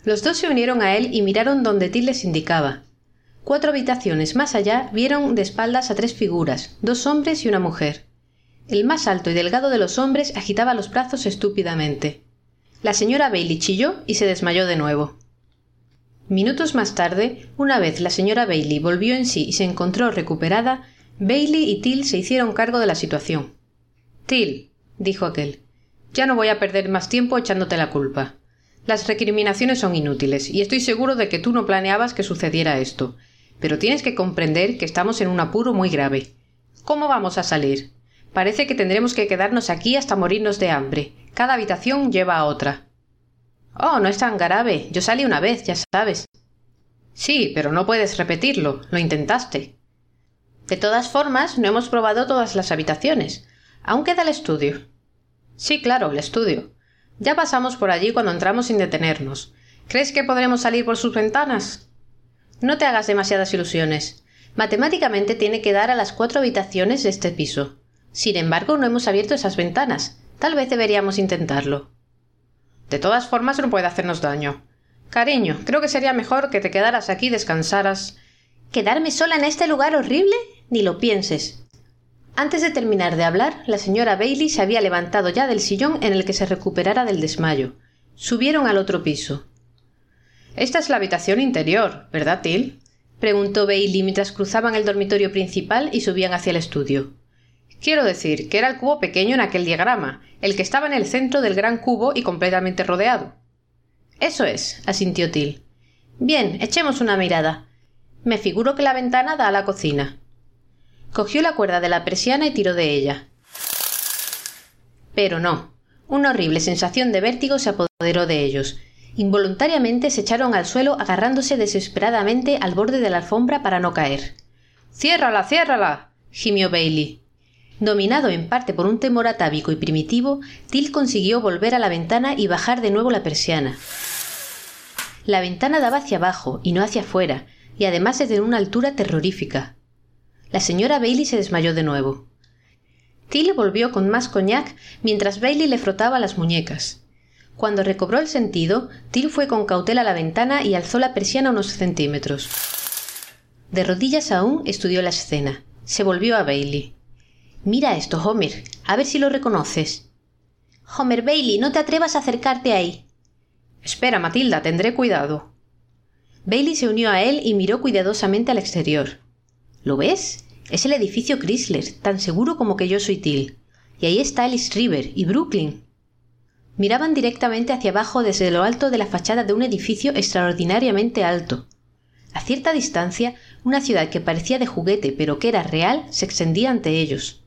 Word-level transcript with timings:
Los 0.04 0.22
dos 0.22 0.36
se 0.36 0.50
unieron 0.50 0.82
a 0.82 0.94
él 0.94 1.08
y 1.14 1.22
miraron 1.22 1.62
donde 1.62 1.88
Till 1.88 2.04
les 2.04 2.22
indicaba. 2.22 2.82
Cuatro 3.44 3.70
habitaciones 3.70 4.36
más 4.36 4.54
allá 4.54 4.90
vieron 4.92 5.34
de 5.34 5.40
espaldas 5.40 5.90
a 5.90 5.94
tres 5.94 6.12
figuras, 6.12 6.76
dos 6.82 7.06
hombres 7.06 7.46
y 7.46 7.48
una 7.48 7.60
mujer. 7.60 8.04
El 8.68 8.84
más 8.84 9.06
alto 9.06 9.30
y 9.30 9.32
delgado 9.32 9.70
de 9.70 9.78
los 9.78 9.98
hombres 9.98 10.36
agitaba 10.36 10.74
los 10.74 10.90
brazos 10.90 11.24
estúpidamente. 11.24 12.24
La 12.82 12.94
señora 12.94 13.28
Bailey 13.28 13.60
chilló 13.60 14.02
y 14.06 14.14
se 14.14 14.26
desmayó 14.26 14.66
de 14.66 14.74
nuevo. 14.74 15.16
Minutos 16.28 16.74
más 16.74 16.96
tarde, 16.96 17.48
una 17.56 17.78
vez 17.78 18.00
la 18.00 18.10
señora 18.10 18.44
Bailey 18.44 18.80
volvió 18.80 19.14
en 19.14 19.24
sí 19.24 19.44
y 19.44 19.52
se 19.52 19.62
encontró 19.62 20.10
recuperada, 20.10 20.88
Bailey 21.20 21.70
y 21.70 21.80
Till 21.80 22.04
se 22.04 22.18
hicieron 22.18 22.52
cargo 22.52 22.80
de 22.80 22.86
la 22.86 22.96
situación. 22.96 23.54
Till, 24.26 24.72
dijo 24.98 25.26
aquel, 25.26 25.60
ya 26.12 26.26
no 26.26 26.34
voy 26.34 26.48
a 26.48 26.58
perder 26.58 26.88
más 26.88 27.08
tiempo 27.08 27.38
echándote 27.38 27.76
la 27.76 27.90
culpa. 27.90 28.34
Las 28.84 29.06
recriminaciones 29.06 29.78
son 29.78 29.94
inútiles, 29.94 30.50
y 30.50 30.60
estoy 30.60 30.80
seguro 30.80 31.14
de 31.14 31.28
que 31.28 31.38
tú 31.38 31.52
no 31.52 31.66
planeabas 31.66 32.14
que 32.14 32.24
sucediera 32.24 32.80
esto. 32.80 33.16
Pero 33.60 33.78
tienes 33.78 34.02
que 34.02 34.16
comprender 34.16 34.76
que 34.76 34.84
estamos 34.84 35.20
en 35.20 35.28
un 35.28 35.38
apuro 35.38 35.72
muy 35.72 35.88
grave. 35.88 36.32
¿Cómo 36.82 37.06
vamos 37.06 37.38
a 37.38 37.44
salir? 37.44 37.92
Parece 38.32 38.66
que 38.66 38.74
tendremos 38.74 39.14
que 39.14 39.28
quedarnos 39.28 39.70
aquí 39.70 39.94
hasta 39.94 40.16
morirnos 40.16 40.58
de 40.58 40.70
hambre. 40.70 41.12
Cada 41.34 41.54
habitación 41.54 42.12
lleva 42.12 42.36
a 42.36 42.44
otra. 42.44 42.86
Oh, 43.78 44.00
no 44.00 44.08
es 44.08 44.18
tan 44.18 44.36
grave. 44.36 44.88
Yo 44.90 45.00
salí 45.00 45.24
una 45.24 45.40
vez, 45.40 45.64
ya 45.64 45.74
sabes. 45.92 46.26
Sí, 47.14 47.52
pero 47.54 47.72
no 47.72 47.86
puedes 47.86 48.18
repetirlo. 48.18 48.82
Lo 48.90 48.98
intentaste. 48.98 49.78
De 50.66 50.76
todas 50.76 51.08
formas, 51.08 51.58
no 51.58 51.68
hemos 51.68 51.88
probado 51.88 52.26
todas 52.26 52.54
las 52.54 52.70
habitaciones. 52.70 53.46
Aún 53.82 54.04
queda 54.04 54.22
el 54.22 54.28
estudio. 54.28 54.88
Sí, 55.56 55.82
claro, 55.82 56.10
el 56.10 56.18
estudio. 56.18 56.72
Ya 57.18 57.34
pasamos 57.34 57.76
por 57.76 57.90
allí 57.90 58.12
cuando 58.12 58.32
entramos 58.32 58.66
sin 58.66 58.78
detenernos. 58.78 59.54
¿Crees 59.88 60.12
que 60.12 60.24
podremos 60.24 60.62
salir 60.62 60.84
por 60.84 60.96
sus 60.96 61.14
ventanas? 61.14 61.88
No 62.60 62.78
te 62.78 62.84
hagas 62.84 63.06
demasiadas 63.06 63.52
ilusiones. 63.54 64.24
Matemáticamente 64.54 65.34
tiene 65.34 65.62
que 65.62 65.72
dar 65.72 65.90
a 65.90 65.96
las 65.96 66.12
cuatro 66.12 66.40
habitaciones 66.40 67.02
de 67.02 67.08
este 67.08 67.30
piso. 67.30 67.78
Sin 68.12 68.36
embargo, 68.36 68.76
no 68.76 68.86
hemos 68.86 69.08
abierto 69.08 69.34
esas 69.34 69.56
ventanas. 69.56 70.21
Tal 70.42 70.56
vez 70.56 70.68
deberíamos 70.68 71.18
intentarlo. 71.18 71.92
De 72.90 72.98
todas 72.98 73.28
formas, 73.28 73.60
no 73.60 73.70
puede 73.70 73.86
hacernos 73.86 74.20
daño. 74.20 74.66
Cariño, 75.08 75.60
creo 75.64 75.80
que 75.80 75.86
sería 75.86 76.12
mejor 76.12 76.50
que 76.50 76.58
te 76.58 76.72
quedaras 76.72 77.10
aquí 77.10 77.28
y 77.28 77.30
descansaras. 77.30 78.16
¿Quedarme 78.72 79.12
sola 79.12 79.36
en 79.36 79.44
este 79.44 79.68
lugar 79.68 79.94
horrible? 79.94 80.34
Ni 80.68 80.82
lo 80.82 80.98
pienses. 80.98 81.62
Antes 82.34 82.60
de 82.60 82.70
terminar 82.70 83.14
de 83.14 83.22
hablar, 83.22 83.62
la 83.68 83.78
señora 83.78 84.16
Bailey 84.16 84.48
se 84.48 84.62
había 84.62 84.80
levantado 84.80 85.28
ya 85.28 85.46
del 85.46 85.60
sillón 85.60 86.02
en 86.02 86.12
el 86.12 86.24
que 86.24 86.32
se 86.32 86.44
recuperara 86.44 87.04
del 87.04 87.20
desmayo. 87.20 87.74
Subieron 88.16 88.66
al 88.66 88.78
otro 88.78 89.04
piso. 89.04 89.46
Esta 90.56 90.80
es 90.80 90.88
la 90.88 90.96
habitación 90.96 91.40
interior, 91.40 92.08
¿verdad, 92.10 92.40
Till? 92.42 92.80
preguntó 93.20 93.64
Bailey 93.64 94.02
mientras 94.02 94.32
cruzaban 94.32 94.74
el 94.74 94.84
dormitorio 94.84 95.30
principal 95.30 95.90
y 95.92 96.00
subían 96.00 96.34
hacia 96.34 96.50
el 96.50 96.56
estudio. 96.56 97.12
Quiero 97.82 98.04
decir 98.04 98.48
que 98.48 98.58
era 98.58 98.68
el 98.68 98.78
cubo 98.78 99.00
pequeño 99.00 99.34
en 99.34 99.40
aquel 99.40 99.64
diagrama, 99.64 100.22
el 100.40 100.54
que 100.54 100.62
estaba 100.62 100.86
en 100.86 100.92
el 100.92 101.04
centro 101.04 101.40
del 101.40 101.54
gran 101.54 101.78
cubo 101.78 102.12
y 102.14 102.22
completamente 102.22 102.84
rodeado. 102.84 103.34
Eso 104.20 104.44
es, 104.44 104.80
asintió 104.86 105.32
Till. 105.32 105.64
Bien, 106.20 106.58
echemos 106.62 107.00
una 107.00 107.16
mirada. 107.16 107.66
Me 108.22 108.38
figuro 108.38 108.76
que 108.76 108.82
la 108.82 108.92
ventana 108.92 109.36
da 109.36 109.48
a 109.48 109.52
la 109.52 109.64
cocina. 109.64 110.20
Cogió 111.12 111.42
la 111.42 111.56
cuerda 111.56 111.80
de 111.80 111.88
la 111.88 112.04
persiana 112.04 112.46
y 112.46 112.52
tiró 112.52 112.74
de 112.74 112.90
ella. 112.90 113.28
Pero 115.16 115.40
no. 115.40 115.74
Una 116.06 116.30
horrible 116.30 116.60
sensación 116.60 117.10
de 117.10 117.20
vértigo 117.20 117.58
se 117.58 117.70
apoderó 117.70 118.26
de 118.26 118.44
ellos. 118.44 118.78
Involuntariamente 119.16 120.10
se 120.10 120.20
echaron 120.20 120.54
al 120.54 120.66
suelo 120.66 120.96
agarrándose 121.00 121.56
desesperadamente 121.56 122.58
al 122.60 122.74
borde 122.74 123.00
de 123.00 123.10
la 123.10 123.16
alfombra 123.16 123.62
para 123.64 123.80
no 123.80 123.92
caer. 123.92 124.34
Ciérrala, 124.94 125.42
ciérrala. 125.42 126.12
gimió 126.30 126.70
Bailey. 126.70 127.21
Dominado 127.82 128.28
en 128.28 128.48
parte 128.48 128.74
por 128.74 128.86
un 128.86 129.00
temor 129.00 129.26
atávico 129.26 129.72
y 129.72 129.74
primitivo, 129.74 130.38
Till 130.70 130.92
consiguió 130.92 131.40
volver 131.40 131.74
a 131.74 131.80
la 131.80 131.88
ventana 131.88 132.34
y 132.38 132.46
bajar 132.46 132.80
de 132.80 132.92
nuevo 132.92 133.10
la 133.10 133.24
persiana. 133.24 133.76
La 135.26 135.40
ventana 135.40 135.80
daba 135.80 135.96
hacia 135.96 136.18
abajo 136.18 136.60
y 136.62 136.70
no 136.70 136.84
hacia 136.84 137.02
afuera, 137.02 137.44
y 137.76 137.86
además 137.86 138.20
desde 138.20 138.40
una 138.40 138.58
altura 138.58 138.94
terrorífica. 138.94 139.74
La 140.52 140.60
señora 140.60 141.00
Bailey 141.00 141.24
se 141.24 141.34
desmayó 141.34 141.74
de 141.74 141.82
nuevo. 141.82 142.28
Till 143.28 143.52
volvió 143.52 143.90
con 143.90 144.08
más 144.08 144.28
coñac 144.28 144.76
mientras 145.02 145.40
Bailey 145.40 145.66
le 145.66 145.78
frotaba 145.78 146.20
las 146.20 146.38
muñecas. 146.38 147.00
Cuando 147.56 147.82
recobró 147.82 148.20
el 148.20 148.28
sentido, 148.28 148.90
Till 149.10 149.28
fue 149.28 149.48
con 149.48 149.66
cautela 149.66 150.02
a 150.02 150.04
la 150.04 150.14
ventana 150.14 150.62
y 150.64 150.76
alzó 150.76 151.00
la 151.00 151.14
persiana 151.14 151.50
unos 151.50 151.66
centímetros. 151.66 152.48
De 153.72 153.82
rodillas 153.82 154.30
aún 154.30 154.62
estudió 154.66 155.02
la 155.02 155.08
escena. 155.08 155.64
Se 155.84 156.04
volvió 156.04 156.36
a 156.36 156.44
Bailey. 156.44 156.94
Mira 157.64 157.96
esto, 157.96 158.20
Homer. 158.20 158.64
A 158.84 158.96
ver 158.96 159.06
si 159.06 159.20
lo 159.20 159.28
reconoces. 159.28 160.08
Homer 160.98 161.22
Bailey, 161.22 161.58
no 161.58 161.70
te 161.70 161.78
atrevas 161.78 162.16
a 162.16 162.18
acercarte 162.18 162.72
ahí. 162.72 163.06
Espera, 163.82 164.18
Matilda, 164.18 164.62
tendré 164.62 164.94
cuidado. 164.94 165.52
Bailey 166.44 166.74
se 166.74 166.88
unió 166.88 167.10
a 167.10 167.22
él 167.22 167.40
y 167.44 167.54
miró 167.54 167.80
cuidadosamente 167.80 168.50
al 168.50 168.58
exterior. 168.58 169.20
¿Lo 169.84 169.96
ves? 169.96 170.44
Es 170.70 170.86
el 170.86 170.92
edificio 170.92 171.38
Chrysler, 171.38 171.84
tan 172.02 172.18
seguro 172.18 172.56
como 172.56 172.76
que 172.76 172.88
yo 172.88 172.98
soy 172.98 173.18
Till. 173.18 173.58
Y 174.00 174.06
ahí 174.06 174.18
está 174.18 174.44
Ellis 174.46 174.74
River 174.74 175.12
y 175.14 175.24
Brooklyn. 175.24 175.84
Miraban 176.76 177.14
directamente 177.14 177.72
hacia 177.72 177.92
abajo 177.92 178.24
desde 178.24 178.50
lo 178.50 178.64
alto 178.64 178.90
de 178.90 178.98
la 178.98 179.06
fachada 179.06 179.44
de 179.44 179.52
un 179.52 179.62
edificio 179.62 180.10
extraordinariamente 180.16 181.22
alto. 181.22 181.66
A 182.32 182.40
cierta 182.40 182.72
distancia, 182.72 183.36
una 183.62 183.80
ciudad 183.80 184.08
que 184.08 184.20
parecía 184.20 184.58
de 184.58 184.66
juguete 184.66 185.12
pero 185.12 185.38
que 185.38 185.48
era 185.48 185.62
real 185.62 186.06
se 186.10 186.24
extendía 186.24 186.70
ante 186.70 186.98
ellos. 186.98 187.41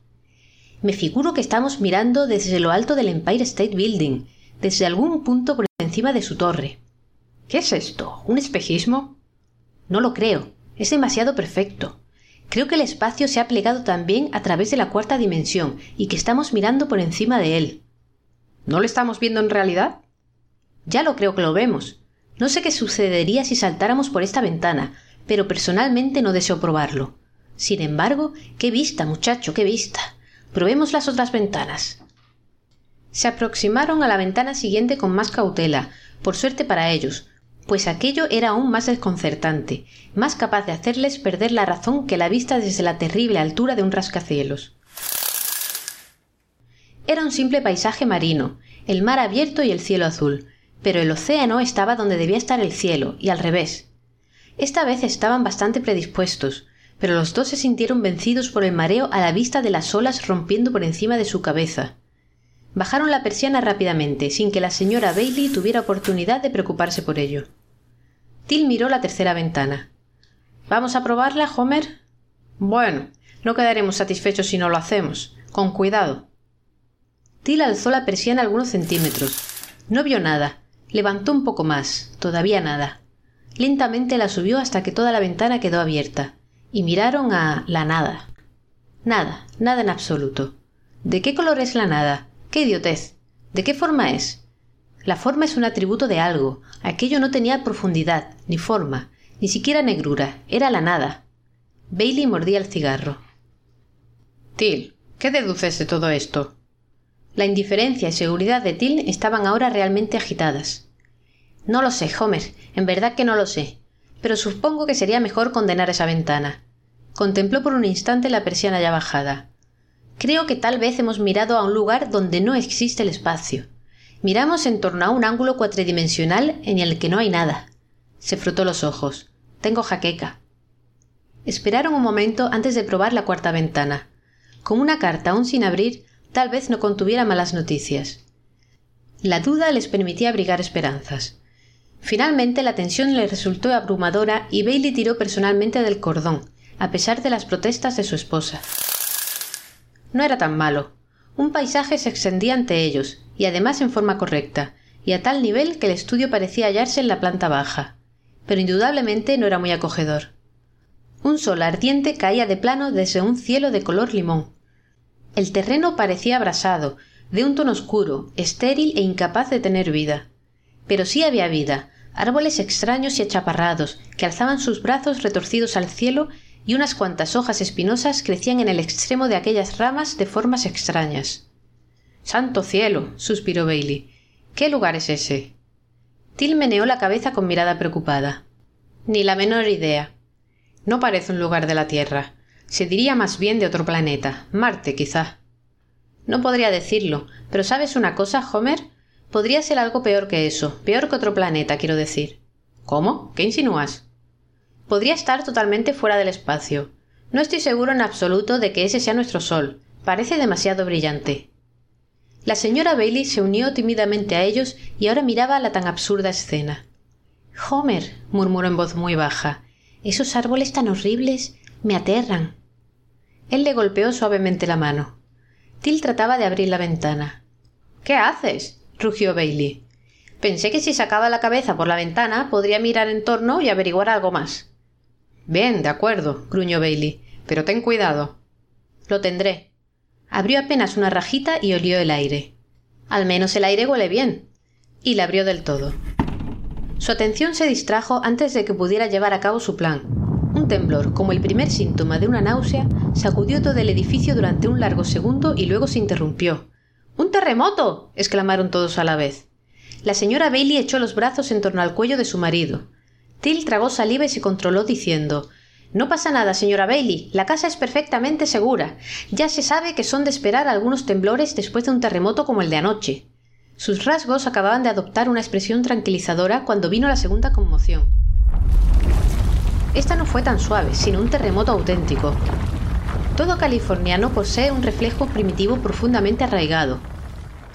Me 0.86 0.92
figuro 0.92 1.34
que 1.34 1.40
estamos 1.40 1.80
mirando 1.80 2.28
desde 2.28 2.60
lo 2.60 2.70
alto 2.70 2.94
del 2.94 3.08
Empire 3.08 3.42
State 3.42 3.74
Building, 3.74 4.26
desde 4.60 4.86
algún 4.86 5.24
punto 5.24 5.56
por 5.56 5.66
encima 5.80 6.12
de 6.12 6.22
su 6.22 6.36
torre. 6.36 6.78
¿Qué 7.48 7.58
es 7.58 7.72
esto? 7.72 8.22
¿Un 8.24 8.38
espejismo? 8.38 9.16
No 9.88 10.00
lo 10.00 10.14
creo. 10.14 10.52
Es 10.76 10.90
demasiado 10.90 11.34
perfecto. 11.34 11.98
Creo 12.48 12.68
que 12.68 12.76
el 12.76 12.82
espacio 12.82 13.26
se 13.26 13.40
ha 13.40 13.48
plegado 13.48 13.82
también 13.82 14.28
a 14.30 14.42
través 14.42 14.70
de 14.70 14.76
la 14.76 14.90
cuarta 14.90 15.18
dimensión 15.18 15.78
y 15.96 16.06
que 16.06 16.14
estamos 16.14 16.52
mirando 16.52 16.86
por 16.86 17.00
encima 17.00 17.40
de 17.40 17.56
él. 17.56 17.82
¿No 18.64 18.78
lo 18.78 18.86
estamos 18.86 19.18
viendo 19.18 19.40
en 19.40 19.50
realidad? 19.50 20.02
Ya 20.84 21.02
lo 21.02 21.16
creo 21.16 21.34
que 21.34 21.42
lo 21.42 21.52
vemos. 21.52 21.98
No 22.38 22.48
sé 22.48 22.62
qué 22.62 22.70
sucedería 22.70 23.44
si 23.44 23.56
saltáramos 23.56 24.08
por 24.08 24.22
esta 24.22 24.40
ventana, 24.40 24.94
pero 25.26 25.48
personalmente 25.48 26.22
no 26.22 26.32
deseo 26.32 26.60
probarlo. 26.60 27.18
Sin 27.56 27.82
embargo, 27.82 28.34
qué 28.56 28.70
vista, 28.70 29.04
muchacho, 29.04 29.52
qué 29.52 29.64
vista. 29.64 30.15
Probemos 30.56 30.94
las 30.94 31.06
otras 31.06 31.32
ventanas. 31.32 32.02
Se 33.10 33.28
aproximaron 33.28 34.02
a 34.02 34.08
la 34.08 34.16
ventana 34.16 34.54
siguiente 34.54 34.96
con 34.96 35.14
más 35.14 35.30
cautela, 35.30 35.90
por 36.22 36.34
suerte 36.34 36.64
para 36.64 36.92
ellos, 36.92 37.28
pues 37.66 37.86
aquello 37.86 38.24
era 38.30 38.48
aún 38.48 38.70
más 38.70 38.86
desconcertante, 38.86 39.84
más 40.14 40.34
capaz 40.34 40.64
de 40.64 40.72
hacerles 40.72 41.18
perder 41.18 41.52
la 41.52 41.66
razón 41.66 42.06
que 42.06 42.16
la 42.16 42.30
vista 42.30 42.58
desde 42.58 42.82
la 42.82 42.96
terrible 42.96 43.38
altura 43.38 43.74
de 43.74 43.82
un 43.82 43.92
rascacielos. 43.92 44.78
Era 47.06 47.22
un 47.22 47.32
simple 47.32 47.60
paisaje 47.60 48.06
marino, 48.06 48.58
el 48.86 49.02
mar 49.02 49.18
abierto 49.18 49.62
y 49.62 49.72
el 49.72 49.80
cielo 49.80 50.06
azul, 50.06 50.46
pero 50.82 51.02
el 51.02 51.10
océano 51.10 51.60
estaba 51.60 51.96
donde 51.96 52.16
debía 52.16 52.38
estar 52.38 52.60
el 52.60 52.72
cielo, 52.72 53.16
y 53.18 53.28
al 53.28 53.40
revés. 53.40 53.90
Esta 54.56 54.86
vez 54.86 55.02
estaban 55.02 55.44
bastante 55.44 55.82
predispuestos, 55.82 56.66
pero 56.98 57.14
los 57.14 57.34
dos 57.34 57.48
se 57.48 57.56
sintieron 57.56 58.02
vencidos 58.02 58.48
por 58.48 58.64
el 58.64 58.72
mareo 58.72 59.08
a 59.12 59.20
la 59.20 59.32
vista 59.32 59.62
de 59.62 59.70
las 59.70 59.94
olas 59.94 60.26
rompiendo 60.26 60.72
por 60.72 60.82
encima 60.82 61.16
de 61.16 61.24
su 61.24 61.42
cabeza. 61.42 61.94
Bajaron 62.74 63.10
la 63.10 63.22
persiana 63.22 63.60
rápidamente, 63.60 64.30
sin 64.30 64.50
que 64.50 64.60
la 64.60 64.70
señora 64.70 65.12
Bailey 65.12 65.48
tuviera 65.48 65.80
oportunidad 65.80 66.42
de 66.42 66.50
preocuparse 66.50 67.02
por 67.02 67.18
ello. 67.18 67.48
Till 68.46 68.66
miró 68.66 68.88
la 68.88 69.00
tercera 69.00 69.34
ventana. 69.34 69.90
¿Vamos 70.68 70.96
a 70.96 71.02
probarla, 71.02 71.50
Homer? 71.54 72.00
Bueno, 72.58 73.08
no 73.44 73.54
quedaremos 73.54 73.96
satisfechos 73.96 74.46
si 74.46 74.58
no 74.58 74.68
lo 74.68 74.76
hacemos. 74.76 75.36
Con 75.52 75.72
cuidado. 75.72 76.28
Till 77.42 77.62
alzó 77.62 77.90
la 77.90 78.04
persiana 78.04 78.42
algunos 78.42 78.68
centímetros. 78.68 79.36
No 79.88 80.02
vio 80.02 80.20
nada. 80.20 80.58
Levantó 80.90 81.32
un 81.32 81.44
poco 81.44 81.64
más. 81.64 82.12
Todavía 82.18 82.60
nada. 82.60 83.00
Lentamente 83.56 84.18
la 84.18 84.28
subió 84.28 84.58
hasta 84.58 84.82
que 84.82 84.92
toda 84.92 85.12
la 85.12 85.20
ventana 85.20 85.60
quedó 85.60 85.80
abierta 85.80 86.34
y 86.72 86.82
miraron 86.82 87.32
a 87.32 87.64
la 87.66 87.84
nada. 87.84 88.28
Nada, 89.04 89.46
nada 89.58 89.82
en 89.82 89.90
absoluto. 89.90 90.54
¿De 91.04 91.22
qué 91.22 91.34
color 91.34 91.60
es 91.60 91.74
la 91.74 91.86
nada? 91.86 92.28
¡Qué 92.50 92.62
idiotez! 92.62 93.14
¿De 93.52 93.64
qué 93.64 93.74
forma 93.74 94.10
es? 94.10 94.44
La 95.04 95.16
forma 95.16 95.44
es 95.44 95.56
un 95.56 95.64
atributo 95.64 96.08
de 96.08 96.18
algo. 96.18 96.62
Aquello 96.82 97.20
no 97.20 97.30
tenía 97.30 97.62
profundidad, 97.62 98.34
ni 98.48 98.58
forma, 98.58 99.10
ni 99.40 99.48
siquiera 99.48 99.82
negrura. 99.82 100.42
Era 100.48 100.70
la 100.70 100.80
nada. 100.80 101.24
Bailey 101.90 102.26
mordía 102.26 102.58
el 102.58 102.66
cigarro. 102.66 103.18
Till, 104.56 104.96
¿qué 105.18 105.30
deduces 105.30 105.78
de 105.78 105.86
todo 105.86 106.08
esto? 106.10 106.56
La 107.36 107.44
indiferencia 107.44 108.08
y 108.08 108.12
seguridad 108.12 108.62
de 108.62 108.72
Till 108.72 109.08
estaban 109.08 109.46
ahora 109.46 109.70
realmente 109.70 110.16
agitadas. 110.16 110.88
No 111.66 111.82
lo 111.82 111.90
sé, 111.90 112.10
Homer, 112.18 112.42
en 112.74 112.86
verdad 112.86 113.14
que 113.14 113.24
no 113.24 113.36
lo 113.36 113.46
sé, 113.46 113.78
pero 114.20 114.36
supongo 114.36 114.86
que 114.86 114.94
sería 114.94 115.20
mejor 115.20 115.52
condenar 115.52 115.90
esa 115.90 116.06
ventana. 116.06 116.62
Contempló 117.14 117.62
por 117.62 117.74
un 117.74 117.84
instante 117.84 118.30
la 118.30 118.44
persiana 118.44 118.80
ya 118.80 118.90
bajada. 118.90 119.50
Creo 120.18 120.46
que 120.46 120.56
tal 120.56 120.78
vez 120.78 120.98
hemos 120.98 121.18
mirado 121.18 121.58
a 121.58 121.64
un 121.64 121.74
lugar 121.74 122.10
donde 122.10 122.40
no 122.40 122.54
existe 122.54 123.02
el 123.02 123.08
espacio. 123.08 123.66
Miramos 124.22 124.66
en 124.66 124.80
torno 124.80 125.04
a 125.04 125.10
un 125.10 125.24
ángulo 125.24 125.56
cuatridimensional 125.56 126.60
en 126.62 126.78
el 126.78 126.98
que 126.98 127.08
no 127.08 127.18
hay 127.18 127.28
nada. 127.28 127.66
Se 128.18 128.36
frotó 128.36 128.64
los 128.64 128.82
ojos. 128.82 129.30
Tengo 129.60 129.82
jaqueca. 129.82 130.40
Esperaron 131.44 131.94
un 131.94 132.02
momento 132.02 132.48
antes 132.50 132.74
de 132.74 132.82
probar 132.82 133.12
la 133.12 133.24
cuarta 133.24 133.52
ventana. 133.52 134.08
Con 134.62 134.80
una 134.80 134.98
carta 134.98 135.30
aún 135.30 135.44
sin 135.44 135.62
abrir, 135.62 136.04
tal 136.32 136.48
vez 136.48 136.70
no 136.70 136.80
contuviera 136.80 137.24
malas 137.24 137.54
noticias. 137.54 138.24
La 139.22 139.40
duda 139.40 139.70
les 139.70 139.86
permitía 139.86 140.30
abrigar 140.30 140.60
esperanzas. 140.60 141.38
Finalmente 142.00 142.62
la 142.62 142.74
tensión 142.74 143.16
le 143.16 143.26
resultó 143.26 143.72
abrumadora 143.72 144.46
y 144.50 144.62
Bailey 144.62 144.92
tiró 144.92 145.18
personalmente 145.18 145.82
del 145.82 146.00
cordón, 146.00 146.50
a 146.78 146.90
pesar 146.90 147.22
de 147.22 147.30
las 147.30 147.44
protestas 147.44 147.96
de 147.96 148.04
su 148.04 148.14
esposa. 148.14 148.60
No 150.12 150.22
era 150.22 150.38
tan 150.38 150.56
malo. 150.56 150.92
Un 151.36 151.52
paisaje 151.52 151.98
se 151.98 152.08
extendía 152.08 152.54
ante 152.54 152.82
ellos, 152.82 153.22
y 153.36 153.44
además 153.44 153.80
en 153.80 153.90
forma 153.90 154.18
correcta, 154.18 154.74
y 155.04 155.12
a 155.12 155.22
tal 155.22 155.42
nivel 155.42 155.78
que 155.78 155.86
el 155.86 155.92
estudio 155.92 156.30
parecía 156.30 156.66
hallarse 156.66 157.00
en 157.00 157.08
la 157.08 157.20
planta 157.20 157.48
baja. 157.48 157.96
Pero 158.46 158.60
indudablemente 158.60 159.36
no 159.36 159.46
era 159.46 159.58
muy 159.58 159.70
acogedor. 159.70 160.34
Un 161.22 161.38
sol 161.38 161.62
ardiente 161.62 162.16
caía 162.16 162.46
de 162.46 162.56
plano 162.56 162.92
desde 162.92 163.20
un 163.20 163.36
cielo 163.36 163.70
de 163.70 163.82
color 163.82 164.14
limón. 164.14 164.54
El 165.34 165.52
terreno 165.52 165.96
parecía 165.96 166.36
abrasado, 166.36 166.96
de 167.30 167.44
un 167.44 167.54
tono 167.54 167.72
oscuro, 167.72 168.32
estéril 168.36 168.96
e 168.96 169.00
incapaz 169.00 169.50
de 169.50 169.60
tener 169.60 169.90
vida. 169.90 170.28
Pero 170.86 171.04
sí 171.04 171.24
había 171.24 171.48
vida, 171.48 171.90
árboles 172.14 172.58
extraños 172.58 173.18
y 173.18 173.22
achaparrados, 173.22 174.00
que 174.16 174.26
alzaban 174.26 174.58
sus 174.60 174.82
brazos 174.82 175.22
retorcidos 175.22 175.76
al 175.76 175.88
cielo 175.88 176.28
y 176.64 176.74
unas 176.74 176.94
cuantas 176.94 177.36
hojas 177.36 177.60
espinosas 177.60 178.22
crecían 178.22 178.60
en 178.60 178.68
el 178.68 178.80
extremo 178.80 179.28
de 179.28 179.36
aquellas 179.36 179.78
ramas 179.78 180.16
de 180.16 180.26
formas 180.26 180.66
extrañas. 180.66 181.46
Santo 182.22 182.64
cielo. 182.64 183.12
suspiró 183.16 183.66
Bailey. 183.66 184.10
¿Qué 184.54 184.68
lugar 184.68 184.96
es 184.96 185.08
ese? 185.08 185.52
Till 186.34 186.56
meneó 186.56 186.84
la 186.84 186.98
cabeza 186.98 187.32
con 187.32 187.46
mirada 187.46 187.78
preocupada. 187.78 188.44
Ni 189.06 189.22
la 189.22 189.36
menor 189.36 189.68
idea. 189.68 190.12
No 190.84 190.98
parece 190.98 191.32
un 191.32 191.38
lugar 191.38 191.66
de 191.66 191.74
la 191.74 191.86
Tierra. 191.86 192.34
Se 192.66 192.86
diría 192.86 193.14
más 193.14 193.38
bien 193.38 193.60
de 193.60 193.66
otro 193.66 193.84
planeta. 193.84 194.46
Marte, 194.50 194.96
quizá. 194.96 195.38
No 196.26 196.42
podría 196.42 196.70
decirlo, 196.72 197.28
pero 197.50 197.62
¿sabes 197.62 197.94
una 197.94 198.16
cosa, 198.16 198.46
Homer? 198.52 198.80
Podría 199.36 199.60
ser 199.60 199.78
algo 199.78 200.02
peor 200.02 200.28
que 200.28 200.46
eso, 200.46 200.80
peor 200.86 201.10
que 201.10 201.16
otro 201.16 201.34
planeta, 201.34 201.76
quiero 201.76 201.94
decir. 201.94 202.40
¿Cómo? 202.86 203.34
¿Qué 203.34 203.42
insinúas? 203.42 204.08
Podría 204.88 205.12
estar 205.12 205.44
totalmente 205.44 205.92
fuera 205.92 206.16
del 206.16 206.28
espacio. 206.28 206.90
No 207.32 207.42
estoy 207.42 207.60
seguro 207.60 207.92
en 207.92 208.00
absoluto 208.00 208.58
de 208.58 208.72
que 208.72 208.86
ese 208.86 208.98
sea 208.98 209.12
nuestro 209.12 209.42
Sol. 209.42 209.82
Parece 210.06 210.38
demasiado 210.38 210.86
brillante. 210.86 211.50
La 212.46 212.54
señora 212.54 212.94
Bailey 212.94 213.26
se 213.26 213.42
unió 213.42 213.74
tímidamente 213.74 214.36
a 214.36 214.42
ellos 214.42 214.78
y 214.98 215.08
ahora 215.08 215.20
miraba 215.20 215.60
la 215.60 215.70
tan 215.70 215.86
absurda 215.86 216.30
escena. 216.30 216.86
Homer, 217.70 218.14
murmuró 218.30 218.68
en 218.68 218.78
voz 218.78 218.94
muy 218.94 219.16
baja, 219.16 219.64
esos 220.02 220.34
árboles 220.34 220.72
tan 220.72 220.88
horribles 220.88 221.56
me 221.82 221.94
aterran. 221.94 222.56
Él 223.50 223.64
le 223.64 223.74
golpeó 223.74 224.14
suavemente 224.14 224.66
la 224.66 224.78
mano. 224.78 225.18
Till 225.82 226.00
trataba 226.00 226.38
de 226.38 226.46
abrir 226.46 226.70
la 226.70 226.78
ventana. 226.78 227.44
¿Qué 228.02 228.14
haces? 228.14 228.80
Rugió 228.98 229.34
Bailey. 229.34 229.84
Pensé 230.40 230.70
que 230.70 230.80
si 230.80 230.92
sacaba 230.92 231.28
la 231.28 231.40
cabeza 231.40 231.76
por 231.76 231.88
la 231.88 231.96
ventana 231.96 232.50
podría 232.50 232.78
mirar 232.78 233.08
en 233.08 233.24
torno 233.24 233.60
y 233.60 233.68
averiguar 233.68 234.08
algo 234.08 234.30
más. 234.32 234.70
Bien, 235.46 235.82
de 235.82 235.88
acuerdo, 235.88 236.46
gruñó 236.50 236.80
Bailey, 236.80 237.22
pero 237.46 237.64
ten 237.64 237.80
cuidado. 237.80 238.36
Lo 239.08 239.20
tendré. 239.20 239.70
Abrió 240.28 240.58
apenas 240.60 240.96
una 240.96 241.10
rajita 241.10 241.58
y 241.62 241.72
olió 241.72 241.98
el 241.98 242.10
aire. 242.10 242.54
Al 243.08 243.26
menos 243.26 243.54
el 243.56 243.64
aire 243.64 243.86
huele 243.86 244.08
bien. 244.08 244.48
Y 245.02 245.14
la 245.14 245.24
abrió 245.24 245.44
del 245.44 245.62
todo. 245.62 245.92
Su 246.98 247.12
atención 247.12 247.54
se 247.54 247.66
distrajo 247.66 248.20
antes 248.24 248.54
de 248.54 248.64
que 248.64 248.74
pudiera 248.74 249.06
llevar 249.06 249.32
a 249.32 249.40
cabo 249.40 249.60
su 249.60 249.76
plan. 249.76 250.02
Un 250.54 250.68
temblor, 250.68 251.12
como 251.12 251.32
el 251.32 251.40
primer 251.40 251.70
síntoma 251.70 252.18
de 252.18 252.26
una 252.26 252.40
náusea, 252.40 252.88
sacudió 253.14 253.62
todo 253.62 253.76
el 253.76 253.90
edificio 253.90 254.34
durante 254.34 254.68
un 254.68 254.80
largo 254.80 255.04
segundo 255.04 255.54
y 255.56 255.66
luego 255.66 255.86
se 255.86 255.98
interrumpió. 255.98 256.68
¡Un 257.16 257.30
terremoto! 257.30 258.12
exclamaron 258.14 258.70
todos 258.70 258.98
a 258.98 259.04
la 259.04 259.16
vez. 259.16 259.46
La 260.02 260.14
señora 260.14 260.50
Bailey 260.50 260.76
echó 260.76 260.98
los 260.98 261.14
brazos 261.14 261.50
en 261.50 261.60
torno 261.60 261.80
al 261.80 261.94
cuello 261.94 262.16
de 262.16 262.24
su 262.24 262.36
marido. 262.36 262.88
Till 263.40 263.64
tragó 263.64 263.90
saliva 263.90 264.24
y 264.24 264.28
se 264.28 264.40
controló 264.40 264.84
diciendo 264.84 265.48
No 265.92 266.08
pasa 266.08 266.30
nada, 266.30 266.52
señora 266.52 266.86
Bailey. 266.86 267.30
La 267.32 267.46
casa 267.46 267.66
es 267.66 267.76
perfectamente 267.76 268.46
segura. 268.46 268.98
Ya 269.30 269.48
se 269.48 269.62
sabe 269.62 269.94
que 269.94 270.04
son 270.04 270.24
de 270.24 270.30
esperar 270.30 270.68
algunos 270.68 271.06
temblores 271.06 271.56
después 271.56 271.84
de 271.84 271.90
un 271.90 272.00
terremoto 272.00 272.44
como 272.44 272.60
el 272.60 272.70
de 272.70 272.76
anoche. 272.76 273.26
Sus 273.76 274.04
rasgos 274.04 274.46
acababan 274.46 274.82
de 274.82 274.90
adoptar 274.90 275.28
una 275.28 275.40
expresión 275.40 275.82
tranquilizadora 275.82 276.64
cuando 276.64 276.90
vino 276.90 277.08
la 277.08 277.16
segunda 277.16 277.52
conmoción. 277.52 278.10
Esta 279.94 280.16
no 280.16 280.26
fue 280.26 280.42
tan 280.42 280.60
suave, 280.60 280.94
sino 280.94 281.20
un 281.20 281.30
terremoto 281.30 281.72
auténtico. 281.72 282.34
Todo 283.36 283.58
californiano 283.58 284.32
posee 284.32 284.72
un 284.72 284.82
reflejo 284.82 285.26
primitivo 285.26 285.76
profundamente 285.76 286.44
arraigado. 286.44 287.00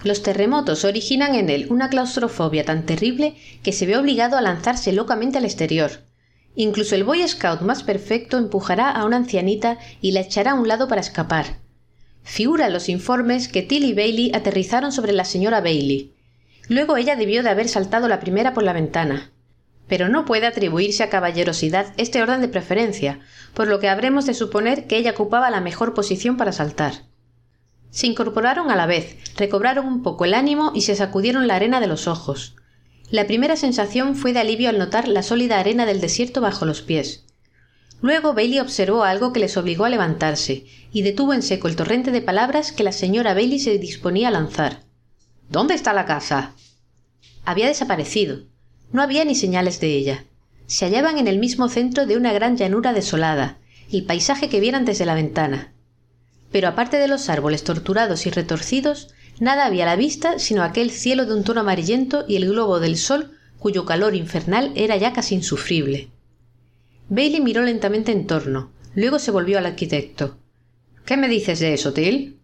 Los 0.04 0.24
terremotos 0.24 0.86
originan 0.86 1.36
en 1.36 1.52
él 1.52 1.68
una 1.70 1.88
claustrofobia 1.88 2.66
tan 2.66 2.88
terrible 2.88 3.36
que 3.62 3.72
se 3.72 3.86
ve 3.86 3.96
obligado 3.96 4.38
a 4.38 4.42
lanzarse 4.42 4.92
locamente 4.92 5.38
al 5.38 5.46
exterior. 5.46 5.92
Incluso 6.56 6.96
el 6.96 7.04
Boy 7.04 7.28
Scout 7.28 7.62
más 7.62 7.84
perfecto 7.84 8.40
empujará 8.40 8.90
a 8.90 9.06
una 9.06 9.18
ancianita 9.18 9.78
y 10.02 10.14
la 10.14 10.22
echará 10.22 10.52
a 10.52 10.56
un 10.56 10.68
lado 10.68 10.88
para 10.88 11.02
escapar. 11.02 11.60
Figura 12.24 12.70
los 12.70 12.90
informes 12.90 13.48
que 13.48 13.62
Tilly 13.62 13.94
Bailey 13.94 14.32
aterrizaron 14.34 14.92
sobre 14.92 15.14
la 15.14 15.26
señora 15.26 15.62
Bailey. 15.62 16.16
Luego 16.70 16.98
ella 16.98 17.16
debió 17.16 17.44
de 17.44 17.50
haber 17.50 17.68
saltado 17.68 18.08
la 18.08 18.20
primera 18.20 18.56
por 18.56 18.64
la 18.64 18.74
ventana 18.74 19.32
pero 19.92 20.08
no 20.08 20.24
puede 20.24 20.48
atribuirse 20.48 21.04
a 21.04 21.10
caballerosidad 21.10 21.94
este 21.98 22.22
orden 22.22 22.40
de 22.40 22.48
preferencia, 22.48 23.20
por 23.54 23.68
lo 23.68 23.82
que 23.82 23.90
habremos 23.90 24.26
de 24.26 24.34
suponer 24.34 24.88
que 24.88 24.96
ella 24.96 25.12
ocupaba 25.12 25.50
la 25.50 25.60
mejor 25.60 25.94
posición 25.94 26.38
para 26.38 26.54
saltar. 26.54 26.94
Se 27.90 28.08
incorporaron 28.08 28.72
a 28.72 28.78
la 28.78 28.86
vez, 28.86 29.18
recobraron 29.36 29.86
un 29.86 30.02
poco 30.02 30.24
el 30.24 30.34
ánimo 30.34 30.72
y 30.74 30.84
se 30.84 30.96
sacudieron 30.96 31.46
la 31.46 31.58
arena 31.58 31.82
de 31.82 31.88
los 31.88 32.08
ojos. 32.08 32.56
La 33.10 33.28
primera 33.28 33.58
sensación 33.58 34.16
fue 34.16 34.32
de 34.32 34.40
alivio 34.40 34.70
al 34.70 34.80
notar 34.80 35.10
la 35.10 35.24
sólida 35.24 35.60
arena 35.60 35.86
del 35.86 36.00
desierto 36.00 36.40
bajo 36.40 36.64
los 36.64 36.82
pies. 36.82 37.26
Luego 38.02 38.34
Bailey 38.34 38.60
observó 38.60 39.04
algo 39.04 39.34
que 39.34 39.42
les 39.42 39.58
obligó 39.58 39.84
a 39.84 39.90
levantarse 39.90 40.68
y 40.94 41.02
detuvo 41.02 41.34
en 41.34 41.42
seco 41.42 41.68
el 41.68 41.76
torrente 41.76 42.12
de 42.12 42.22
palabras 42.22 42.72
que 42.72 42.86
la 42.86 42.94
señora 42.94 43.34
Bailey 43.34 43.60
se 43.60 43.78
disponía 43.78 44.30
a 44.30 44.32
lanzar. 44.32 44.84
¿Dónde 45.50 45.74
está 45.74 45.92
la 45.92 46.06
casa? 46.06 46.56
Había 47.44 47.68
desaparecido. 47.68 48.50
No 48.92 49.02
había 49.02 49.26
ni 49.26 49.36
señales 49.36 49.80
de 49.80 49.96
ella. 49.96 50.26
Se 50.68 50.86
hallaban 50.86 51.18
en 51.18 51.28
el 51.28 51.40
mismo 51.40 51.70
centro 51.70 52.06
de 52.06 52.18
una 52.18 52.34
gran 52.34 52.58
llanura 52.58 52.94
desolada, 52.94 53.58
el 53.92 54.06
paisaje 54.06 54.50
que 54.50 54.60
vieran 54.60 54.86
desde 54.86 55.06
la 55.06 55.16
ventana. 55.16 55.74
Pero 56.52 56.68
aparte 56.68 56.98
de 56.98 57.08
los 57.08 57.30
árboles 57.30 57.64
torturados 57.64 58.26
y 58.26 58.30
retorcidos, 58.30 59.14
nada 59.40 59.66
había 59.66 59.84
a 59.84 59.88
la 59.88 59.96
vista 59.96 60.40
sino 60.40 60.64
aquel 60.64 60.92
cielo 60.92 61.26
de 61.26 61.34
un 61.34 61.44
tono 61.44 61.62
amarillento 61.62 62.26
y 62.28 62.36
el 62.36 62.50
globo 62.50 62.80
del 62.80 62.98
sol 62.98 63.32
cuyo 63.60 63.86
calor 63.86 64.16
infernal 64.16 64.72
era 64.76 64.98
ya 64.98 65.14
casi 65.14 65.36
insufrible. 65.36 66.10
Bailey 67.10 67.42
miró 67.42 67.62
lentamente 67.62 68.12
en 68.12 68.26
torno, 68.26 68.72
luego 68.96 69.20
se 69.20 69.32
volvió 69.32 69.58
al 69.58 69.66
arquitecto. 69.66 70.38
¿Qué 71.06 71.16
me 71.16 71.28
dices 71.28 71.60
de 71.60 71.74
eso, 71.74 71.94
Till? 71.94 72.40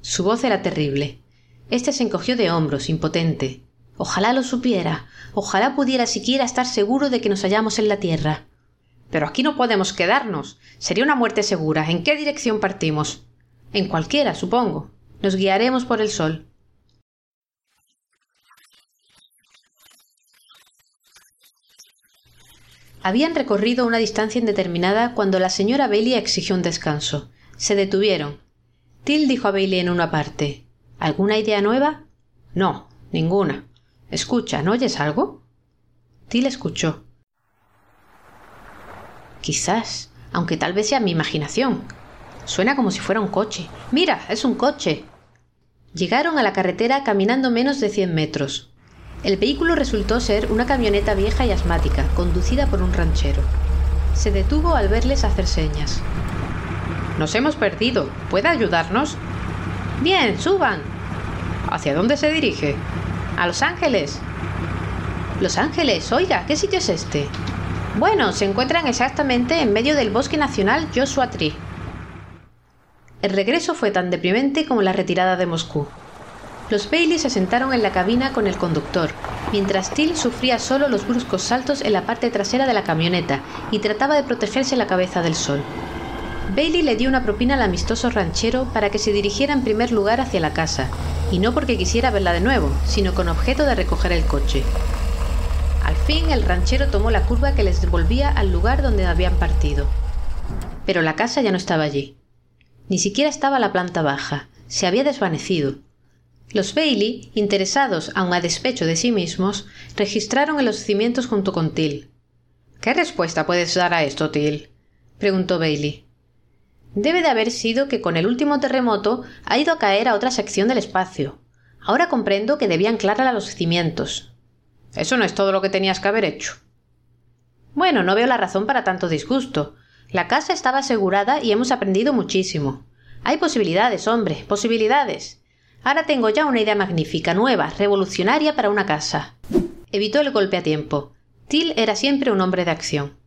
Su 0.00 0.24
voz 0.24 0.44
era 0.44 0.62
terrible. 0.62 1.20
Este 1.70 1.92
se 1.92 2.02
encogió 2.02 2.36
de 2.36 2.50
hombros, 2.50 2.88
impotente. 2.88 3.62
Ojalá 3.98 4.32
lo 4.32 4.44
supiera. 4.44 5.06
Ojalá 5.34 5.74
pudiera 5.74 6.06
siquiera 6.06 6.44
estar 6.44 6.66
seguro 6.66 7.10
de 7.10 7.20
que 7.20 7.28
nos 7.28 7.42
hallamos 7.42 7.78
en 7.78 7.88
la 7.88 7.98
Tierra. 7.98 8.46
Pero 9.10 9.26
aquí 9.26 9.42
no 9.42 9.56
podemos 9.56 9.92
quedarnos. 9.92 10.58
Sería 10.78 11.04
una 11.04 11.16
muerte 11.16 11.42
segura. 11.42 11.90
¿En 11.90 12.04
qué 12.04 12.16
dirección 12.16 12.60
partimos? 12.60 13.24
En 13.72 13.88
cualquiera, 13.88 14.34
supongo. 14.34 14.90
Nos 15.20 15.34
guiaremos 15.34 15.84
por 15.84 16.00
el 16.00 16.10
sol. 16.10 16.46
Habían 23.02 23.34
recorrido 23.34 23.86
una 23.86 23.98
distancia 23.98 24.38
indeterminada 24.38 25.14
cuando 25.14 25.40
la 25.40 25.50
señora 25.50 25.88
Bailey 25.88 26.14
exigió 26.14 26.54
un 26.54 26.62
descanso. 26.62 27.30
Se 27.56 27.74
detuvieron. 27.74 28.40
Till 29.02 29.26
dijo 29.26 29.48
a 29.48 29.50
Bailey 29.50 29.80
en 29.80 29.88
una 29.88 30.10
parte 30.10 30.66
¿Alguna 30.98 31.38
idea 31.38 31.62
nueva? 31.62 32.04
No, 32.54 32.88
ninguna. 33.10 33.68
Escucha, 34.10 34.62
¿no 34.62 34.72
oyes 34.72 35.00
algo? 35.00 35.42
Till 36.28 36.46
escuchó. 36.46 37.04
Quizás, 39.42 40.10
aunque 40.32 40.56
tal 40.56 40.72
vez 40.72 40.88
sea 40.88 41.00
mi 41.00 41.10
imaginación. 41.10 41.84
Suena 42.44 42.74
como 42.74 42.90
si 42.90 43.00
fuera 43.00 43.20
un 43.20 43.28
coche. 43.28 43.68
Mira, 43.92 44.24
es 44.30 44.44
un 44.44 44.54
coche. 44.54 45.04
Llegaron 45.92 46.38
a 46.38 46.42
la 46.42 46.54
carretera 46.54 47.04
caminando 47.04 47.50
menos 47.50 47.80
de 47.80 47.90
100 47.90 48.14
metros. 48.14 48.70
El 49.24 49.36
vehículo 49.36 49.74
resultó 49.74 50.20
ser 50.20 50.50
una 50.50 50.64
camioneta 50.64 51.14
vieja 51.14 51.44
y 51.44 51.50
asmática, 51.50 52.06
conducida 52.14 52.66
por 52.66 52.82
un 52.82 52.92
ranchero. 52.94 53.42
Se 54.14 54.30
detuvo 54.30 54.74
al 54.74 54.88
verles 54.88 55.24
hacer 55.24 55.46
señas. 55.46 56.00
Nos 57.18 57.34
hemos 57.34 57.56
perdido. 57.56 58.08
¿Puede 58.30 58.48
ayudarnos? 58.48 59.16
Bien, 60.02 60.40
suban. 60.40 60.80
¿Hacia 61.70 61.94
dónde 61.94 62.16
se 62.16 62.30
dirige? 62.32 62.76
A 63.38 63.46
Los 63.46 63.62
Ángeles. 63.62 64.18
Los 65.40 65.58
Ángeles, 65.58 66.10
oiga, 66.10 66.44
¿qué 66.46 66.56
sitio 66.56 66.80
es 66.80 66.88
este? 66.88 67.28
Bueno, 67.96 68.32
se 68.32 68.44
encuentran 68.44 68.88
exactamente 68.88 69.60
en 69.60 69.72
medio 69.72 69.94
del 69.94 70.10
bosque 70.10 70.36
nacional 70.36 70.88
Joshua 70.92 71.30
Tree. 71.30 71.54
El 73.22 73.30
regreso 73.30 73.76
fue 73.76 73.92
tan 73.92 74.10
deprimente 74.10 74.66
como 74.66 74.82
la 74.82 74.92
retirada 74.92 75.36
de 75.36 75.46
Moscú. 75.46 75.86
Los 76.68 76.90
Bailey 76.90 77.20
se 77.20 77.30
sentaron 77.30 77.72
en 77.72 77.84
la 77.84 77.92
cabina 77.92 78.32
con 78.32 78.48
el 78.48 78.56
conductor, 78.56 79.10
mientras 79.52 79.94
Till 79.94 80.16
sufría 80.16 80.58
solo 80.58 80.88
los 80.88 81.06
bruscos 81.06 81.42
saltos 81.42 81.82
en 81.82 81.92
la 81.92 82.02
parte 82.02 82.30
trasera 82.30 82.66
de 82.66 82.74
la 82.74 82.82
camioneta 82.82 83.38
y 83.70 83.78
trataba 83.78 84.16
de 84.16 84.24
protegerse 84.24 84.74
la 84.74 84.88
cabeza 84.88 85.22
del 85.22 85.36
sol. 85.36 85.62
Bailey 86.54 86.82
le 86.82 86.96
dio 86.96 87.08
una 87.08 87.24
propina 87.24 87.54
al 87.54 87.62
amistoso 87.62 88.08
ranchero 88.10 88.72
para 88.72 88.90
que 88.90 88.98
se 88.98 89.12
dirigiera 89.12 89.52
en 89.52 89.64
primer 89.64 89.92
lugar 89.92 90.20
hacia 90.20 90.40
la 90.40 90.54
casa, 90.54 90.88
y 91.30 91.38
no 91.38 91.52
porque 91.52 91.76
quisiera 91.76 92.10
verla 92.10 92.32
de 92.32 92.40
nuevo, 92.40 92.72
sino 92.86 93.14
con 93.14 93.28
objeto 93.28 93.64
de 93.64 93.74
recoger 93.74 94.12
el 94.12 94.24
coche. 94.24 94.62
Al 95.84 95.96
fin 95.96 96.30
el 96.30 96.42
ranchero 96.42 96.88
tomó 96.88 97.10
la 97.10 97.22
curva 97.22 97.54
que 97.54 97.62
les 97.62 97.82
devolvía 97.82 98.30
al 98.30 98.50
lugar 98.50 98.82
donde 98.82 99.04
habían 99.04 99.36
partido. 99.36 99.86
Pero 100.86 101.02
la 101.02 101.16
casa 101.16 101.42
ya 101.42 101.50
no 101.50 101.58
estaba 101.58 101.84
allí. 101.84 102.16
Ni 102.88 102.98
siquiera 102.98 103.28
estaba 103.28 103.58
la 103.58 103.72
planta 103.72 104.00
baja, 104.00 104.48
se 104.68 104.86
había 104.86 105.04
desvanecido. 105.04 105.74
Los 106.50 106.74
Bailey, 106.74 107.30
interesados 107.34 108.10
aun 108.14 108.32
a 108.32 108.40
despecho 108.40 108.86
de 108.86 108.96
sí 108.96 109.12
mismos, 109.12 109.66
registraron 109.96 110.58
en 110.58 110.64
los 110.64 110.76
cimientos 110.76 111.26
junto 111.26 111.52
con 111.52 111.74
Till. 111.74 112.08
¿Qué 112.80 112.94
respuesta 112.94 113.44
puedes 113.44 113.74
dar 113.74 113.92
a 113.92 114.04
esto, 114.04 114.30
Till? 114.30 114.70
preguntó 115.18 115.58
Bailey. 115.58 116.07
Debe 117.00 117.22
de 117.22 117.28
haber 117.28 117.52
sido 117.52 117.86
que 117.86 118.00
con 118.00 118.16
el 118.16 118.26
último 118.26 118.58
terremoto 118.58 119.22
ha 119.44 119.56
ido 119.56 119.72
a 119.72 119.78
caer 119.78 120.08
a 120.08 120.14
otra 120.16 120.32
sección 120.32 120.66
del 120.66 120.78
espacio. 120.78 121.38
Ahora 121.80 122.08
comprendo 122.08 122.58
que 122.58 122.66
debía 122.66 122.90
anclar 122.90 123.20
a 123.20 123.32
los 123.32 123.54
cimientos. 123.54 124.32
Eso 124.96 125.16
no 125.16 125.24
es 125.24 125.32
todo 125.32 125.52
lo 125.52 125.62
que 125.62 125.70
tenías 125.70 126.00
que 126.00 126.08
haber 126.08 126.24
hecho. 126.24 126.54
Bueno, 127.72 128.02
no 128.02 128.16
veo 128.16 128.26
la 128.26 128.36
razón 128.36 128.66
para 128.66 128.82
tanto 128.82 129.08
disgusto. 129.08 129.76
La 130.10 130.26
casa 130.26 130.52
estaba 130.52 130.78
asegurada 130.78 131.40
y 131.40 131.52
hemos 131.52 131.70
aprendido 131.70 132.12
muchísimo. 132.12 132.84
Hay 133.22 133.36
posibilidades, 133.36 134.08
hombre, 134.08 134.44
posibilidades. 134.48 135.40
Ahora 135.84 136.04
tengo 136.04 136.30
ya 136.30 136.46
una 136.46 136.60
idea 136.60 136.74
magnífica, 136.74 137.32
nueva, 137.32 137.70
revolucionaria 137.78 138.56
para 138.56 138.70
una 138.70 138.86
casa. 138.86 139.36
Evitó 139.92 140.20
el 140.20 140.32
golpe 140.32 140.56
a 140.56 140.64
tiempo. 140.64 141.12
Till 141.46 141.74
era 141.76 141.94
siempre 141.94 142.32
un 142.32 142.40
hombre 142.40 142.64
de 142.64 142.72
acción. 142.72 143.17